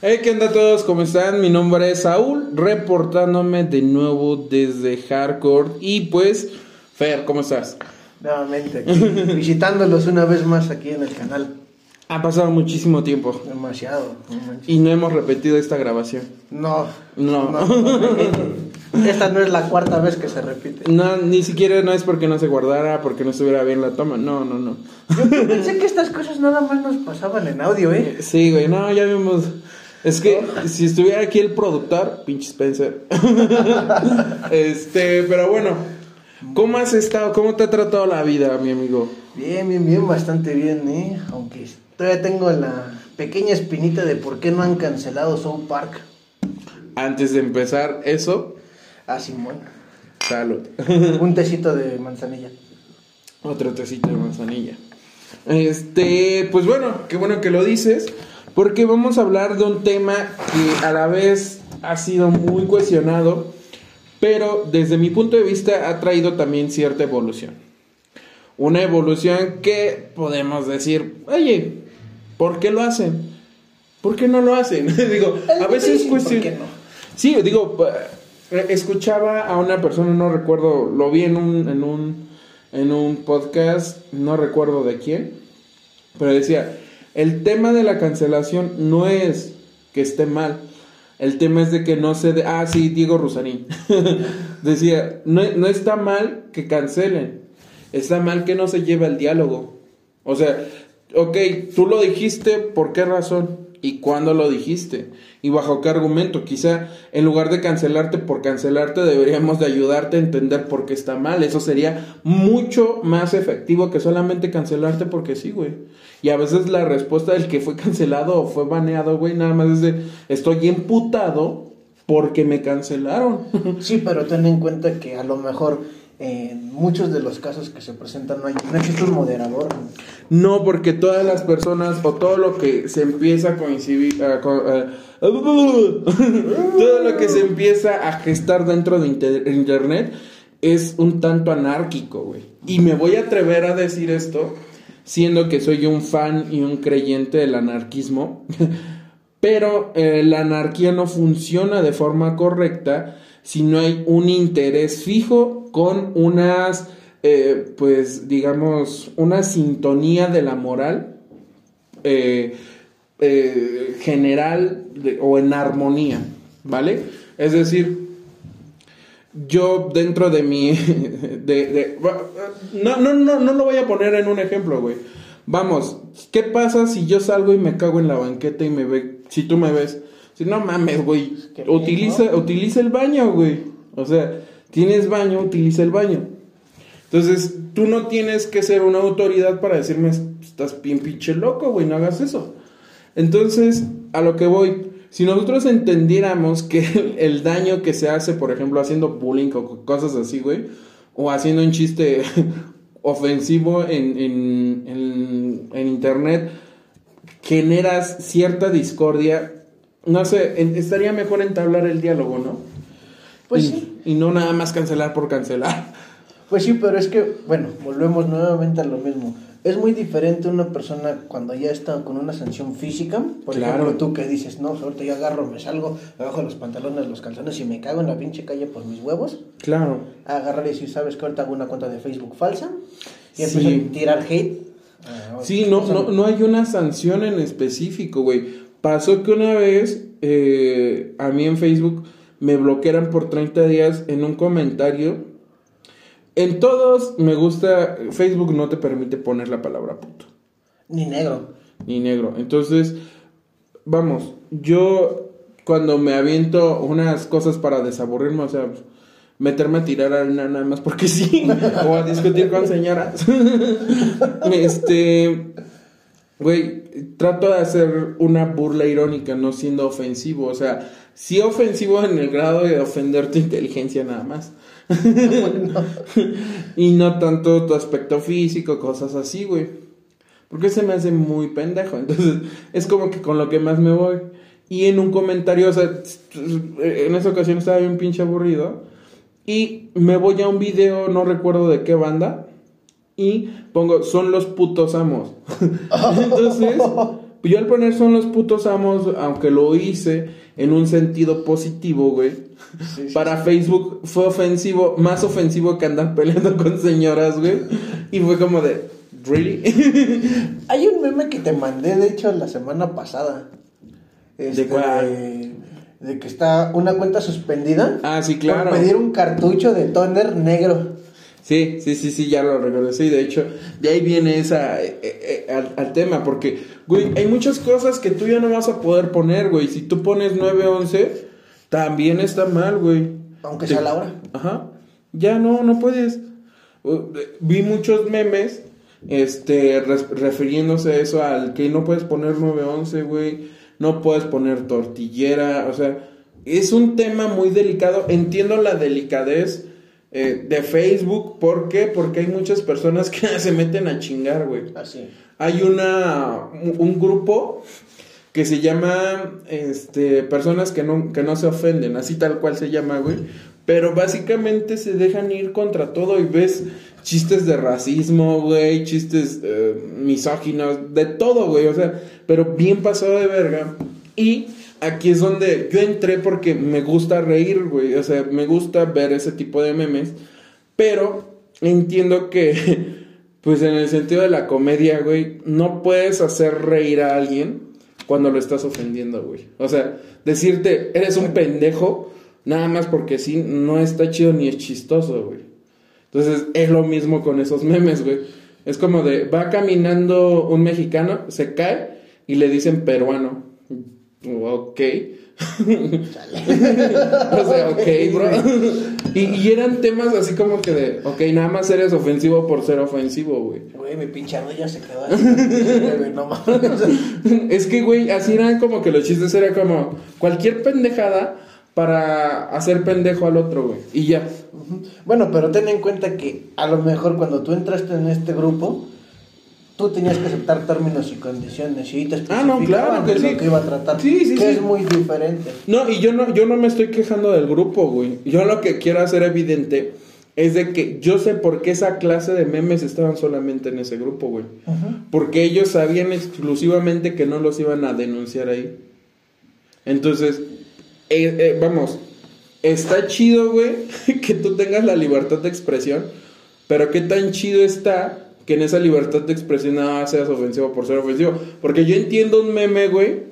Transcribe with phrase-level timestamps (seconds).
[0.00, 0.84] Hey, ¿qué onda a todos?
[0.84, 1.40] ¿Cómo están?
[1.40, 5.70] Mi nombre es Saúl, reportándome de nuevo desde Hardcore.
[5.80, 6.50] Y pues,
[6.94, 7.76] Fer, ¿cómo estás?
[8.20, 8.92] Nuevamente, aquí,
[9.34, 11.54] visitándolos una vez más aquí en el canal.
[12.10, 14.14] Ha pasado muchísimo tiempo Demasiado.
[14.30, 16.22] no y no hemos repetido esta grabación.
[16.50, 16.86] No.
[17.16, 17.50] No.
[19.04, 20.90] Esta no es la cuarta vez que se repite.
[20.90, 24.16] No, ni siquiera no es porque no se guardara, porque no estuviera bien la toma.
[24.16, 24.76] No, no, no.
[25.10, 28.18] Yo pensé que estas cosas nada más nos pasaban en audio, ¿eh?
[28.20, 29.44] Sí, güey, no, ya vimos.
[30.04, 33.02] Es que si estuviera aquí el productor, pinche Spencer.
[34.50, 35.76] este, pero bueno,
[36.54, 37.32] ¿cómo has estado?
[37.32, 39.10] ¿Cómo te ha tratado la vida, mi amigo?
[39.34, 41.20] Bien, bien, bien, bastante bien, ¿eh?
[41.32, 41.66] Aunque
[41.96, 46.00] todavía tengo la pequeña espinita de por qué no han cancelado South Park.
[46.96, 48.56] Antes de empezar eso,
[49.06, 49.60] Ah, Simón.
[50.28, 50.60] salud.
[51.20, 52.50] Un tecito de manzanilla.
[53.42, 54.76] Otro tecito de manzanilla.
[55.46, 58.06] Este, pues bueno, qué bueno que lo dices,
[58.58, 60.16] porque vamos a hablar de un tema
[60.52, 63.54] que a la vez ha sido muy cuestionado,
[64.18, 67.54] pero desde mi punto de vista ha traído también cierta evolución.
[68.56, 71.74] Una evolución que podemos decir, oye,
[72.36, 73.30] ¿por qué lo hacen?
[74.00, 74.88] ¿Por qué no lo hacen?
[75.12, 76.40] digo, a veces ¿por cuestión...
[76.40, 76.64] qué no?
[77.14, 77.76] Sí, digo,
[78.50, 82.28] eh, escuchaba a una persona, no recuerdo, lo vi en un, en un,
[82.72, 85.34] en un podcast, no recuerdo de quién,
[86.18, 86.76] pero decía,
[87.14, 89.54] el tema de la cancelación no es
[89.92, 90.60] que esté mal,
[91.18, 92.32] el tema es de que no se...
[92.32, 93.66] De ah, sí, Diego Rusarín.
[94.62, 97.42] decía, no, no está mal que cancelen,
[97.92, 99.78] está mal que no se lleve el diálogo.
[100.24, 100.64] O sea,
[101.14, 101.36] ok,
[101.74, 103.67] tú lo dijiste, ¿por qué razón?
[103.80, 105.10] ¿Y cuándo lo dijiste?
[105.40, 106.44] ¿Y bajo qué argumento?
[106.44, 111.16] Quizá en lugar de cancelarte por cancelarte, deberíamos de ayudarte a entender por qué está
[111.16, 111.44] mal.
[111.44, 115.74] Eso sería mucho más efectivo que solamente cancelarte porque sí, güey.
[116.22, 119.68] Y a veces la respuesta del que fue cancelado o fue baneado, güey, nada más
[119.68, 121.68] es de estoy emputado
[122.06, 123.40] porque me cancelaron.
[123.80, 125.82] Sí, pero ten en cuenta que a lo mejor
[126.20, 129.68] en muchos de los casos que se presentan no, hay, no existe un moderador.
[130.30, 134.64] No, porque todas las personas o todo lo que se empieza a coincidir, a co-
[134.66, 134.86] a-
[135.20, 140.12] todo lo que se empieza a gestar dentro de inter- internet
[140.60, 142.42] es un tanto anárquico, güey.
[142.66, 144.54] Y me voy a atrever a decir esto,
[145.04, 148.44] siendo que soy un fan y un creyente del anarquismo,
[149.40, 155.67] pero eh, la anarquía no funciona de forma correcta si no hay un interés fijo
[155.78, 156.88] con unas,
[157.22, 161.20] eh, pues digamos, una sintonía de la moral
[162.02, 162.56] eh,
[163.20, 166.18] eh, general de- o en armonía,
[166.64, 167.02] ¿vale?
[167.38, 168.08] Es decir,
[169.46, 170.72] yo dentro de mi...
[171.48, 171.98] De, de-
[172.82, 174.96] no, no, no, no lo voy a poner en un ejemplo, güey.
[175.46, 175.98] Vamos,
[176.32, 179.44] ¿qué pasa si yo salgo y me cago en la banqueta y me ve, si
[179.44, 180.00] tú me ves?
[180.34, 182.36] Si no mames, güey, bien, utiliza, ¿no?
[182.38, 183.60] utiliza el baño, güey.
[183.94, 184.40] O sea,
[184.70, 186.28] tienes baño, utiliza el baño.
[187.10, 190.10] Entonces, tú no tienes que ser una autoridad para decirme,
[190.42, 192.54] estás bien pinche loco, güey, no hagas eso.
[193.16, 198.50] Entonces, a lo que voy, si nosotros entendiéramos que el, daño que se hace, por
[198.52, 200.66] ejemplo, haciendo bullying o co- cosas así, güey,
[201.14, 202.22] o haciendo un chiste
[203.02, 206.50] ofensivo en, en, en, en internet,
[207.42, 209.64] generas cierta discordia,
[210.04, 212.67] no sé, estaría mejor entablar el diálogo, ¿no?
[213.48, 213.98] Pues y, sí.
[214.04, 215.92] y no nada más cancelar por cancelar.
[216.50, 219.34] Pues sí, pero es que, bueno, volvemos nuevamente a lo mismo.
[219.64, 223.22] Es muy diferente una persona cuando ya está con una sanción física.
[223.44, 223.82] Por Claro.
[223.82, 227.20] ejemplo, tú que dices, no, ahorita yo agarro, me salgo, me bajo los pantalones, los
[227.20, 229.40] calzones y me cago en la pinche calle por mis huevos.
[229.58, 229.98] Claro.
[230.26, 232.70] A agarrar y decir, ¿sabes que ahorita hago una cuenta de Facebook falsa?
[233.36, 233.58] Y Sí.
[233.58, 234.62] empiezo a tirar hate.
[235.04, 238.46] Ah, Sí, no, no, no hay una sanción en específico, güey.
[238.80, 242.04] Pasó que una vez eh, a mí en Facebook
[242.40, 245.16] me bloquearan por 30 días en un comentario.
[246.34, 250.26] En todos me gusta, Facebook no te permite poner la palabra puto,
[250.88, 251.54] Ni negro.
[251.86, 252.34] ni negro.
[252.36, 252.94] Entonces,
[253.84, 255.30] vamos, yo
[255.64, 258.68] cuando me aviento unas cosas para desaburrirme, o sea,
[259.38, 261.48] meterme a tirar arena nada más porque sí,
[261.86, 263.24] o a discutir con señoras.
[264.52, 265.54] este,
[266.38, 266.84] güey,
[267.16, 272.30] trato de hacer una burla irónica, no siendo ofensivo, o sea, sí ofensivo en el
[272.30, 274.52] grado de ofender tu inteligencia nada más.
[276.76, 279.66] y no tanto tu aspecto físico, cosas así, güey.
[280.48, 281.96] Porque se me hace muy pendejo.
[281.96, 282.42] Entonces,
[282.72, 284.18] es como que con lo que más me voy.
[284.68, 285.90] Y en un comentario, o sea,
[286.34, 288.84] en esa ocasión estaba bien pinche aburrido.
[289.44, 292.46] Y me voy a un video, no recuerdo de qué banda.
[293.16, 295.32] Y pongo, son los putos amos.
[296.22, 296.76] Entonces,
[297.42, 302.32] yo al poner son los putos amos, aunque lo hice en un sentido positivo, güey.
[303.14, 307.62] para Facebook fue ofensivo, más ofensivo que andar peleando con señoras, güey.
[308.10, 308.90] Y fue como de,
[309.24, 309.62] ¿really?
[310.68, 313.48] Hay un meme que te mandé, de hecho, la semana pasada.
[314.36, 315.54] ¿De Este, cuál?
[316.00, 317.98] de que está una cuenta suspendida.
[318.02, 318.70] Ah, sí, claro.
[318.70, 320.97] Por pedir un cartucho de toner negro.
[321.48, 322.92] Sí, sí, sí, sí, ya lo recuerdo.
[322.92, 323.42] Sí, de hecho,
[323.80, 327.98] de ahí viene esa eh, eh, eh, al, al tema, porque, güey, hay muchas cosas
[327.98, 329.66] que tú ya no vas a poder poner, güey.
[329.68, 331.26] Si tú pones 911,
[331.70, 333.12] también está mal, güey.
[333.42, 334.14] Aunque Te- sea la hora.
[334.34, 334.72] Ajá.
[335.12, 336.18] Ya no, no puedes.
[337.40, 338.64] Vi muchos memes,
[339.08, 343.48] este, refiriéndose a eso, al que no puedes poner 911, güey.
[343.78, 346.10] No puedes poner tortillera, o sea,
[346.44, 348.04] es un tema muy delicado.
[348.10, 349.67] Entiendo la delicadez
[350.10, 351.86] eh, de Facebook, ¿por qué?
[351.86, 354.62] Porque hay muchas personas que se meten a chingar, güey.
[354.74, 355.10] Así.
[355.38, 357.62] Hay una un, grupo
[358.32, 362.70] que se llama este personas que no que no se ofenden, así tal cual se
[362.70, 363.16] llama, güey,
[363.66, 366.64] pero básicamente se dejan ir contra todo y ves
[367.02, 373.18] chistes de racismo, güey, chistes eh, misóginos, de todo, güey, o sea, pero bien pasado
[373.18, 373.74] de verga.
[374.16, 374.48] Y
[374.80, 379.12] aquí es donde yo entré porque me gusta reír, güey, o sea, me gusta ver
[379.12, 380.12] ese tipo de memes,
[380.76, 381.24] pero
[381.60, 383.06] entiendo que
[383.40, 387.68] pues en el sentido de la comedia, güey, no puedes hacer reír a alguien
[388.06, 389.46] cuando lo estás ofendiendo, güey.
[389.58, 392.12] O sea, decirte, eres un pendejo,
[392.44, 395.40] nada más porque sí, no está chido ni es chistoso, güey.
[396.12, 398.20] Entonces, es lo mismo con esos memes, güey.
[398.64, 403.47] Es como de, va caminando un mexicano, se cae y le dicen peruano.
[404.26, 404.80] Ok.
[405.60, 408.28] o sea, ok, bro.
[409.14, 412.80] y, y eran temas así como que de, ok, nada más eres ofensivo por ser
[412.80, 413.60] ofensivo, güey.
[413.72, 415.22] Güey, mi pinche rodilla se quedó así.
[415.98, 416.82] Güey, no mames.
[417.50, 421.36] Es que, güey, así eran como que los chistes era como cualquier pendejada
[421.74, 423.78] para hacer pendejo al otro, güey.
[423.92, 424.28] Y ya.
[425.04, 428.88] Bueno, pero ten en cuenta que a lo mejor cuando tú entraste en este grupo,
[429.78, 433.30] tú tenías que aceptar términos y condiciones y te Ah, no, claro que sí.
[433.30, 434.00] lo que iba a tratar.
[434.00, 434.46] Sí, sí, que sí.
[434.56, 435.52] es muy diferente.
[435.68, 438.18] No, y yo no, yo no me estoy quejando del grupo, güey.
[438.24, 439.92] Yo lo que quiero hacer evidente
[440.34, 443.96] es de que yo sé por qué esa clase de memes estaban solamente en ese
[443.98, 444.46] grupo, güey.
[445.12, 448.76] Porque ellos sabían exclusivamente que no los iban a denunciar ahí.
[449.84, 450.40] Entonces,
[451.08, 452.00] eh, eh, vamos,
[452.64, 453.76] está chido, güey,
[454.26, 456.04] que tú tengas la libertad de expresión,
[456.66, 460.86] pero qué tan chido está que en esa libertad de expresión nada seas ofensivo por
[460.86, 461.34] ser ofensivo.
[461.60, 463.24] Porque yo entiendo un meme, güey,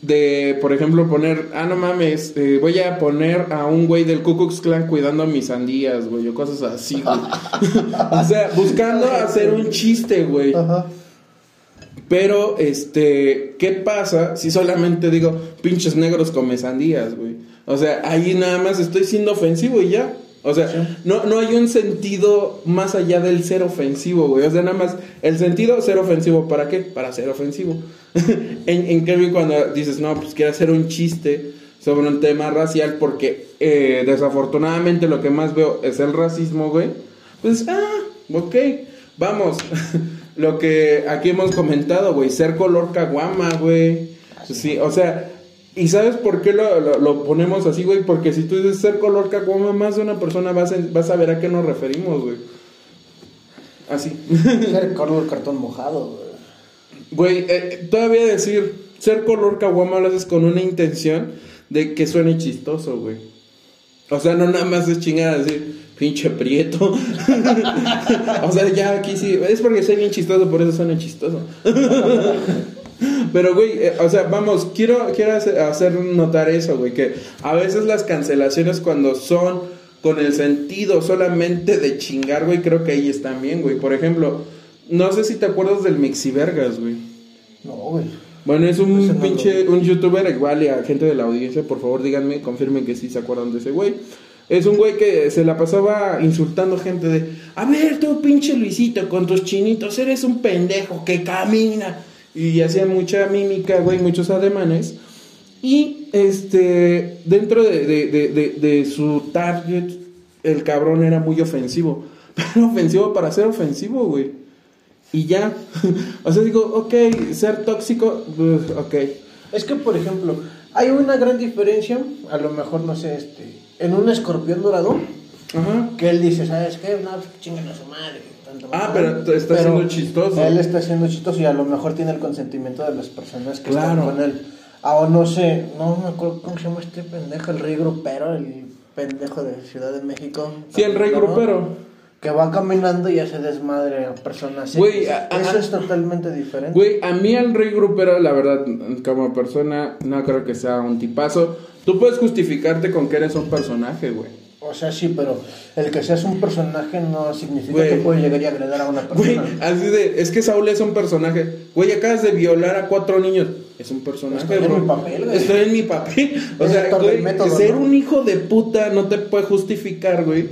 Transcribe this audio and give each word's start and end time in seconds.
de, 0.00 0.56
por 0.60 0.72
ejemplo, 0.72 1.08
poner, 1.08 1.48
ah, 1.54 1.66
no 1.66 1.74
mames, 1.74 2.34
eh, 2.36 2.58
voy 2.60 2.78
a 2.78 3.00
poner 3.00 3.48
a 3.50 3.66
un 3.66 3.88
güey 3.88 4.04
del 4.04 4.22
Ku 4.22 4.36
Klux 4.36 4.60
Klan 4.60 4.86
cuidando 4.86 5.24
a 5.24 5.26
mis 5.26 5.48
sandías, 5.48 6.06
güey, 6.06 6.28
o 6.28 6.34
cosas 6.34 6.62
así, 6.62 7.02
güey. 7.02 7.18
o 8.12 8.24
sea, 8.24 8.52
buscando 8.54 9.10
hacer 9.10 9.52
un 9.52 9.70
chiste, 9.70 10.22
güey. 10.22 10.54
Ajá. 10.54 10.86
Pero, 12.08 12.56
este, 12.58 13.56
¿qué 13.58 13.72
pasa 13.72 14.36
si 14.36 14.52
solamente 14.52 15.10
digo, 15.10 15.36
pinches 15.62 15.96
negros 15.96 16.30
come 16.30 16.56
sandías, 16.58 17.16
güey? 17.16 17.38
O 17.66 17.76
sea, 17.76 18.02
ahí 18.04 18.34
nada 18.34 18.58
más 18.58 18.78
estoy 18.78 19.02
siendo 19.02 19.32
ofensivo 19.32 19.82
y 19.82 19.88
ya. 19.88 20.16
O 20.46 20.54
sea, 20.54 20.98
no, 21.04 21.24
no 21.24 21.38
hay 21.38 21.54
un 21.54 21.68
sentido 21.68 22.60
más 22.66 22.94
allá 22.94 23.18
del 23.20 23.44
ser 23.44 23.62
ofensivo, 23.62 24.28
güey. 24.28 24.46
O 24.46 24.50
sea, 24.50 24.62
nada 24.62 24.76
más, 24.76 24.94
el 25.22 25.38
sentido 25.38 25.80
ser 25.80 25.96
ofensivo, 25.96 26.48
¿para 26.48 26.68
qué? 26.68 26.80
Para 26.80 27.12
ser 27.14 27.30
ofensivo. 27.30 27.78
en, 28.14 28.60
en 28.66 29.06
cambio, 29.06 29.32
cuando 29.32 29.72
dices, 29.72 30.00
no, 30.00 30.14
pues 30.20 30.34
quiero 30.34 30.50
hacer 30.50 30.70
un 30.70 30.88
chiste 30.88 31.52
sobre 31.80 32.08
un 32.08 32.20
tema 32.20 32.50
racial, 32.50 32.96
porque 33.00 33.46
eh, 33.58 34.04
desafortunadamente 34.04 35.08
lo 35.08 35.22
que 35.22 35.30
más 35.30 35.54
veo 35.54 35.80
es 35.82 35.98
el 35.98 36.12
racismo, 36.12 36.68
güey. 36.68 36.90
Pues, 37.40 37.64
ah, 37.66 38.00
ok, 38.30 38.54
vamos. 39.16 39.56
lo 40.36 40.58
que 40.58 41.06
aquí 41.08 41.30
hemos 41.30 41.54
comentado, 41.54 42.12
güey, 42.12 42.28
ser 42.28 42.56
color 42.56 42.92
caguama, 42.92 43.48
güey. 43.54 44.10
Sí, 44.52 44.76
o 44.76 44.90
sea, 44.90 45.30
¿y 45.76 45.88
sabes 45.88 46.16
por 46.16 46.42
qué 46.42 46.52
lo, 46.52 46.80
lo- 46.80 46.98
lo 46.98 47.24
ponemos 47.24 47.66
así, 47.66 47.84
güey? 47.84 48.02
Porque 48.02 48.32
si 48.32 48.42
tú 48.44 48.56
dices 48.56 48.78
ser 48.80 48.98
color 48.98 49.28
caguama, 49.30 49.72
más 49.72 49.96
de 49.96 50.02
una 50.02 50.18
persona 50.20 50.52
va 50.52 50.62
a, 50.62 50.70
va 50.94 51.00
a 51.00 51.04
saber 51.04 51.30
a 51.30 51.40
qué 51.40 51.48
nos 51.48 51.64
referimos, 51.64 52.22
güey. 52.22 52.36
Así. 53.90 54.12
Ser 54.70 54.94
color 54.94 55.26
cartón 55.28 55.56
mojado, 55.60 56.06
güey. 56.16 56.24
Güey, 57.10 57.44
eh, 57.48 57.86
todavía 57.90 58.24
decir 58.26 58.74
ser 58.98 59.24
color 59.24 59.58
caguama 59.58 60.00
lo 60.00 60.08
haces 60.08 60.24
con 60.24 60.44
una 60.44 60.62
intención 60.62 61.32
de 61.68 61.92
que 61.94 62.06
suene 62.06 62.38
chistoso, 62.38 62.96
güey. 62.96 63.16
O 64.10 64.18
sea, 64.20 64.34
no 64.34 64.46
nada 64.50 64.64
más 64.64 64.88
es 64.88 65.00
chingar 65.00 65.44
decir, 65.44 65.80
pinche 65.98 66.30
prieto. 66.30 66.92
o 68.42 68.52
sea, 68.52 68.68
ya 68.72 68.92
aquí 68.92 69.16
sí, 69.18 69.38
es 69.48 69.60
porque 69.60 69.82
soy 69.82 69.96
bien 69.96 70.10
chistoso, 70.10 70.50
por 70.50 70.62
eso 70.62 70.72
suena 70.72 70.96
chistoso. 70.98 71.40
Pero, 73.32 73.54
güey, 73.54 73.72
eh, 73.78 73.92
o 74.00 74.08
sea, 74.08 74.24
vamos, 74.24 74.68
quiero, 74.74 75.12
quiero 75.14 75.32
hacer, 75.32 75.92
notar 76.00 76.48
eso, 76.48 76.76
güey, 76.76 76.94
que 76.94 77.14
a 77.42 77.54
veces 77.54 77.84
las 77.84 78.04
cancelaciones 78.04 78.80
cuando 78.80 79.14
son 79.14 79.62
con 80.02 80.18
el 80.18 80.32
sentido 80.34 81.02
solamente 81.02 81.78
de 81.78 81.98
chingar, 81.98 82.44
güey, 82.46 82.62
creo 82.62 82.84
que 82.84 82.92
ahí 82.92 83.08
están 83.08 83.40
bien, 83.42 83.62
güey. 83.62 83.76
Por 83.76 83.92
ejemplo, 83.92 84.42
no 84.88 85.12
sé 85.12 85.24
si 85.24 85.36
te 85.36 85.46
acuerdas 85.46 85.82
del 85.82 85.98
Mixivergas, 85.98 86.78
güey. 86.78 86.96
No, 87.64 87.72
güey. 87.72 88.04
Bueno, 88.44 88.68
es 88.68 88.78
un 88.78 89.08
no 89.08 89.20
pinche, 89.20 89.66
un 89.66 89.80
youtuber 89.80 90.28
igual 90.28 90.62
y 90.62 90.68
a 90.68 90.82
gente 90.82 91.06
de 91.06 91.14
la 91.14 91.24
audiencia, 91.24 91.62
por 91.62 91.80
favor 91.80 92.02
díganme, 92.02 92.42
confirmen 92.42 92.84
que 92.84 92.94
sí 92.94 93.08
se 93.08 93.18
acuerdan 93.18 93.52
de 93.52 93.58
ese 93.58 93.70
güey. 93.70 93.94
Es 94.50 94.66
un 94.66 94.76
güey 94.76 94.98
que 94.98 95.30
se 95.30 95.44
la 95.44 95.56
pasaba 95.56 96.18
insultando 96.20 96.76
gente 96.76 97.08
de, 97.08 97.30
a 97.54 97.64
ver 97.64 97.98
tú 97.98 98.20
pinche 98.20 98.54
Luisito 98.54 99.08
con 99.08 99.26
tus 99.26 99.44
chinitos, 99.44 99.98
eres 99.98 100.22
un 100.24 100.42
pendejo 100.42 101.02
que 101.04 101.22
camina. 101.22 102.04
Y 102.34 102.60
hacía 102.62 102.86
mucha 102.86 103.26
mímica, 103.26 103.80
güey, 103.80 103.98
muchos 103.98 104.30
ademanes. 104.30 104.94
Y 105.62 106.08
este, 106.12 107.18
dentro 107.24 107.62
de, 107.62 107.86
de- 107.86 108.06
de- 108.08 108.48
de- 108.60 108.84
su 108.84 109.30
target, 109.32 109.90
el 110.42 110.62
cabrón 110.64 111.04
era 111.04 111.20
muy 111.20 111.40
ofensivo. 111.40 112.04
Pero 112.54 112.66
ofensivo 112.66 113.12
para 113.14 113.30
ser 113.32 113.46
ofensivo, 113.46 114.04
güey. 114.06 114.32
Y 115.12 115.26
ya. 115.26 115.52
o 116.24 116.32
sea, 116.32 116.42
digo, 116.42 116.60
ok, 116.60 116.94
ser 117.32 117.64
tóxico, 117.64 118.24
pues, 118.36 118.70
ok. 118.76 118.94
Es 119.52 119.64
que, 119.64 119.76
por 119.76 119.96
ejemplo, 119.96 120.36
hay 120.72 120.90
una 120.90 121.16
gran 121.16 121.38
diferencia, 121.38 122.00
a 122.30 122.36
lo 122.38 122.50
mejor, 122.50 122.80
no 122.80 122.96
sé, 122.96 123.14
este, 123.14 123.54
en 123.78 123.94
un 123.94 124.08
escorpión 124.10 124.62
dorado, 124.62 124.98
Ajá. 125.56 125.90
Que 125.96 126.10
él 126.10 126.20
dice, 126.20 126.48
¿sabes 126.48 126.78
qué? 126.78 126.98
No, 127.04 127.10
pues 127.12 127.28
chingan 127.40 127.68
a 127.68 127.74
su 127.76 127.84
madre. 127.84 128.20
Ah, 128.72 128.88
madre". 128.88 129.12
pero 129.24 129.36
está 129.36 129.58
siendo 129.58 129.88
chistoso. 129.88 130.42
Él 130.44 130.58
está 130.58 130.80
siendo 130.82 131.06
chistoso 131.08 131.40
y 131.40 131.44
a 131.44 131.52
lo 131.52 131.64
mejor 131.64 131.94
tiene 131.94 132.12
el 132.12 132.18
consentimiento 132.18 132.82
de 132.84 132.94
las 132.94 133.06
personas 133.08 133.60
que 133.60 133.70
Claro. 133.70 134.00
están 134.00 134.14
con 134.14 134.22
él. 134.22 134.42
Ah, 134.82 134.96
o 134.96 135.08
no 135.08 135.24
sé, 135.26 135.66
no 135.78 135.96
me 136.02 136.08
acuerdo 136.08 136.42
cómo 136.42 136.58
se 136.58 136.64
llama 136.64 136.80
este 136.80 137.02
pendejo, 137.02 137.50
el 137.52 137.58
rey 137.60 137.74
grupero, 137.76 138.34
el 138.34 138.64
pendejo 138.94 139.42
de 139.42 139.54
Ciudad 139.62 139.92
de 139.92 140.02
México. 140.02 140.52
Sí, 140.74 140.82
el 140.82 140.94
rey 140.94 141.10
¿no? 141.10 141.20
grupero. 141.20 141.84
Que 142.20 142.30
va 142.30 142.50
caminando 142.50 143.10
y 143.10 143.18
hace 143.18 143.38
desmadre 143.38 144.06
a 144.06 144.14
personas. 144.14 144.74
Güey, 144.76 145.04
Eso 145.04 145.58
es 145.58 145.70
totalmente 145.70 146.32
diferente. 146.32 146.72
Güey, 146.72 146.98
a 147.02 147.12
mí 147.12 147.34
el 147.34 147.52
rey 147.52 147.70
grupero, 147.70 148.18
la 148.18 148.32
verdad, 148.32 148.64
como 149.04 149.34
persona, 149.34 149.96
no 150.04 150.24
creo 150.24 150.42
que 150.44 150.54
sea 150.54 150.80
un 150.80 150.98
tipazo. 150.98 151.56
Tú 151.84 151.98
puedes 151.98 152.18
justificarte 152.18 152.90
con 152.90 153.10
que 153.10 153.16
eres 153.16 153.34
un 153.34 153.50
personaje, 153.50 154.10
güey. 154.10 154.30
O 154.66 154.72
sea, 154.74 154.90
sí, 154.90 155.12
pero 155.14 155.40
el 155.76 155.90
que 155.90 156.02
seas 156.02 156.24
un 156.24 156.40
personaje 156.40 156.98
no 157.00 157.34
significa 157.34 157.86
que 157.88 157.96
puedes 157.96 158.22
llegar 158.22 158.40
y 158.40 158.44
agredar 158.46 158.80
a 158.80 158.88
una 158.88 159.02
Güey, 159.02 159.36
persona. 159.36 159.56
así 159.66 159.86
de, 159.86 160.14
es 160.20 160.30
que 160.30 160.42
Saúl 160.42 160.68
es 160.68 160.80
un 160.80 160.94
personaje. 160.94 161.46
Güey, 161.74 161.92
acabas 161.92 162.22
de 162.22 162.30
violar 162.32 162.76
a 162.76 162.88
cuatro 162.88 163.20
niños. 163.20 163.48
Es 163.78 163.90
un 163.90 164.00
personaje, 164.02 164.42
Estoy 164.42 164.64
en 164.64 164.80
mi 164.80 164.86
papel, 164.86 165.24
güey. 165.24 165.36
Estoy 165.36 165.60
en 165.60 165.72
mi 165.72 165.82
papel. 165.82 166.42
O 166.58 166.64
Es 166.64 166.72
sea, 166.72 166.98
método, 167.22 167.56
ser 167.56 167.72
¿no? 167.74 167.80
un 167.80 167.94
hijo 167.94 168.22
de 168.22 168.36
puta 168.36 168.90
no 168.90 169.04
te 169.08 169.18
puede 169.18 169.44
justificar, 169.44 170.24
güey. 170.24 170.48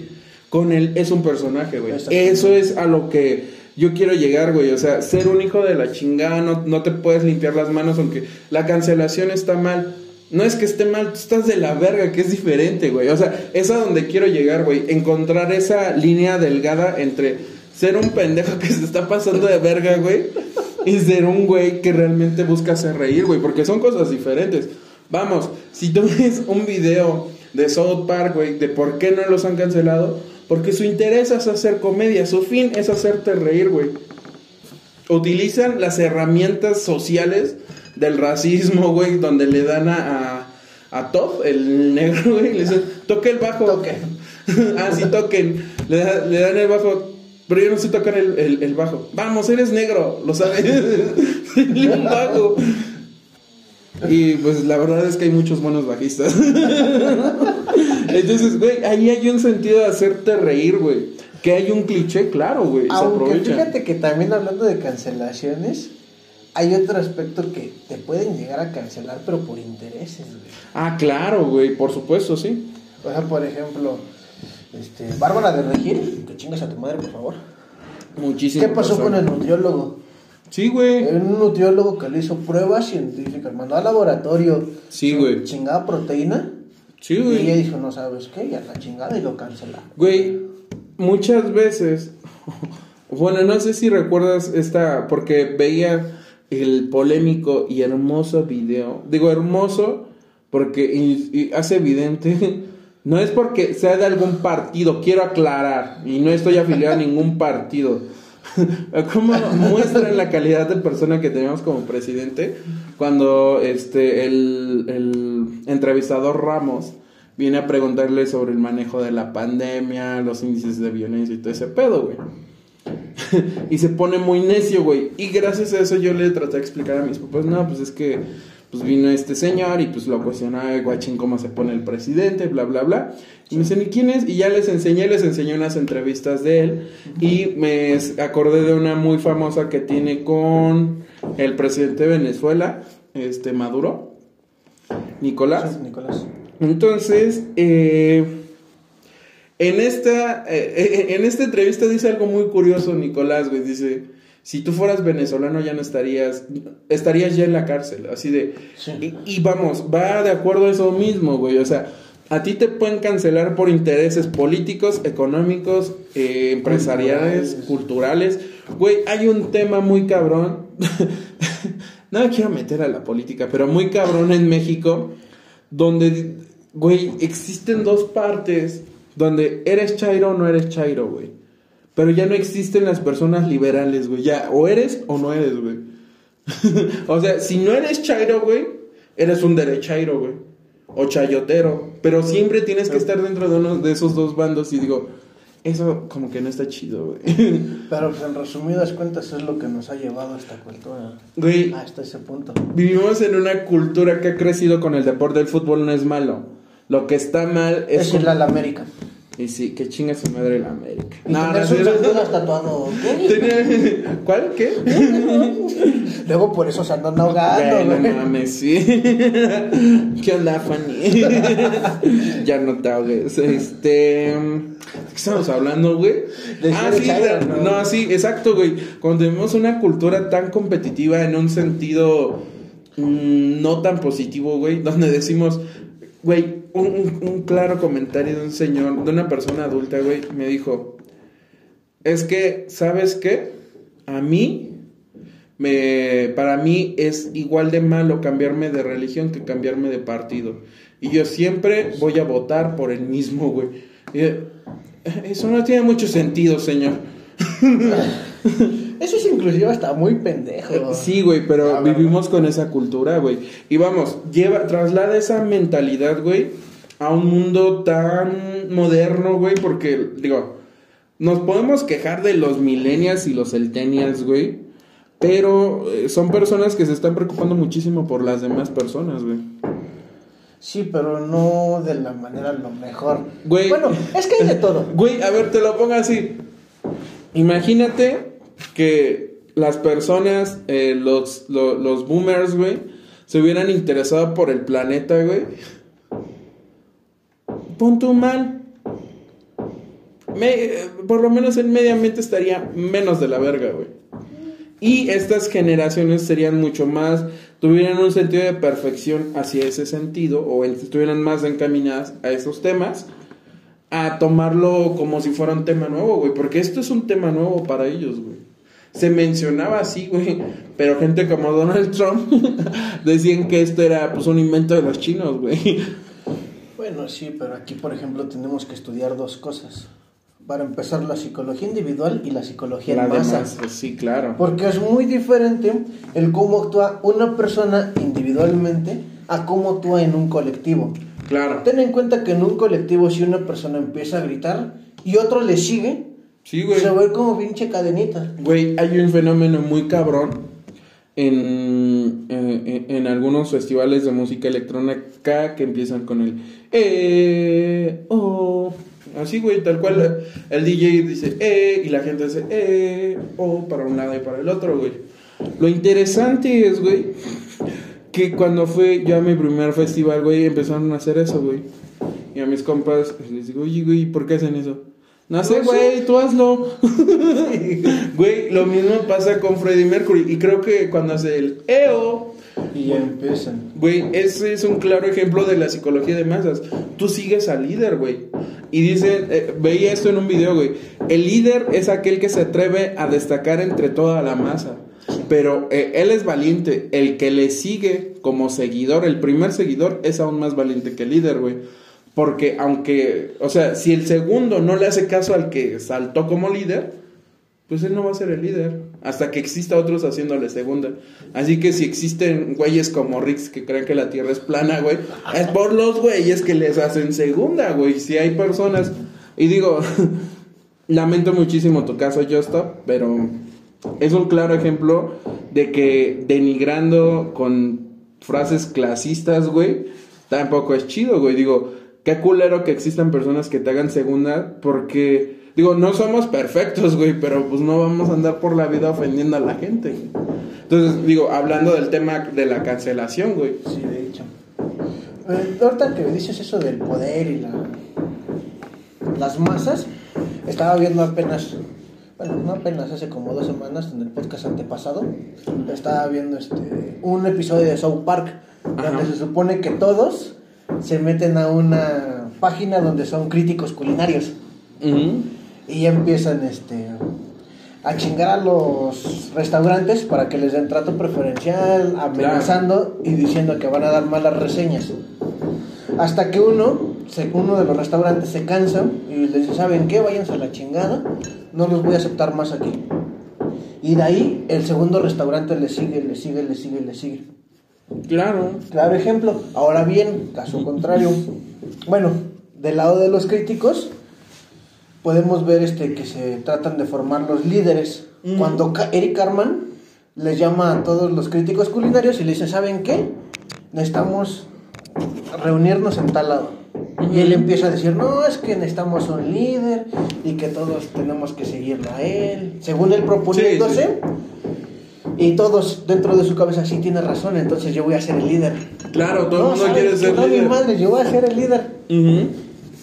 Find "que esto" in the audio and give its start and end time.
323.49-323.83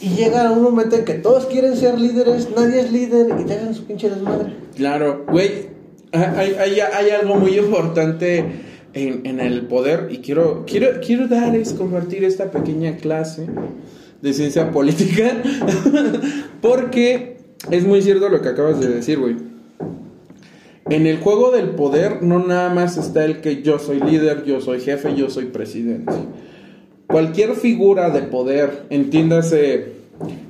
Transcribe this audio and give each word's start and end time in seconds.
Y 0.01 0.09
llega 0.15 0.51
un 0.51 0.61
momento 0.63 0.95
en 0.95 1.05
que 1.05 1.15
todos 1.15 1.45
quieren 1.47 1.75
ser 1.75 1.99
líderes, 1.99 2.47
nadie 2.55 2.81
es 2.81 2.91
líder 2.91 3.27
y 3.39 3.43
te 3.45 3.53
hagan 3.55 3.73
su 3.75 3.83
pinche 3.83 4.09
desmadre. 4.09 4.53
Claro, 4.77 5.25
güey, 5.29 5.67
hay, 6.13 6.55
hay, 6.59 6.79
hay 6.79 7.09
algo 7.09 7.35
muy 7.35 7.57
importante 7.57 8.45
en, 8.93 9.25
en 9.25 9.39
el 9.41 9.63
poder 9.67 10.07
y 10.09 10.19
quiero, 10.19 10.63
quiero, 10.65 11.01
quiero 11.05 11.27
dar, 11.27 11.55
es 11.55 11.73
compartir 11.73 12.23
esta 12.23 12.49
pequeña 12.49 12.95
clase 12.97 13.47
de 14.21 14.33
ciencia 14.33 14.71
política 14.71 15.31
porque 16.61 17.37
es 17.71 17.85
muy 17.85 18.01
cierto 18.01 18.29
lo 18.29 18.41
que 18.41 18.49
acabas 18.49 18.79
de 18.79 18.87
decir, 18.87 19.19
güey. 19.19 19.35
En 20.89 21.05
el 21.05 21.19
juego 21.19 21.51
del 21.51 21.69
poder 21.69 22.23
no 22.23 22.39
nada 22.39 22.73
más 22.73 22.97
está 22.97 23.23
el 23.23 23.41
que 23.41 23.61
yo 23.61 23.77
soy 23.77 23.99
líder, 23.99 24.43
yo 24.43 24.59
soy 24.59 24.79
jefe, 24.79 25.13
yo 25.15 25.29
soy 25.29 25.45
presidente. 25.45 26.13
Cualquier 27.05 27.53
figura 27.55 28.09
de 28.09 28.23
poder, 28.23 28.85
entiéndase 28.89 29.93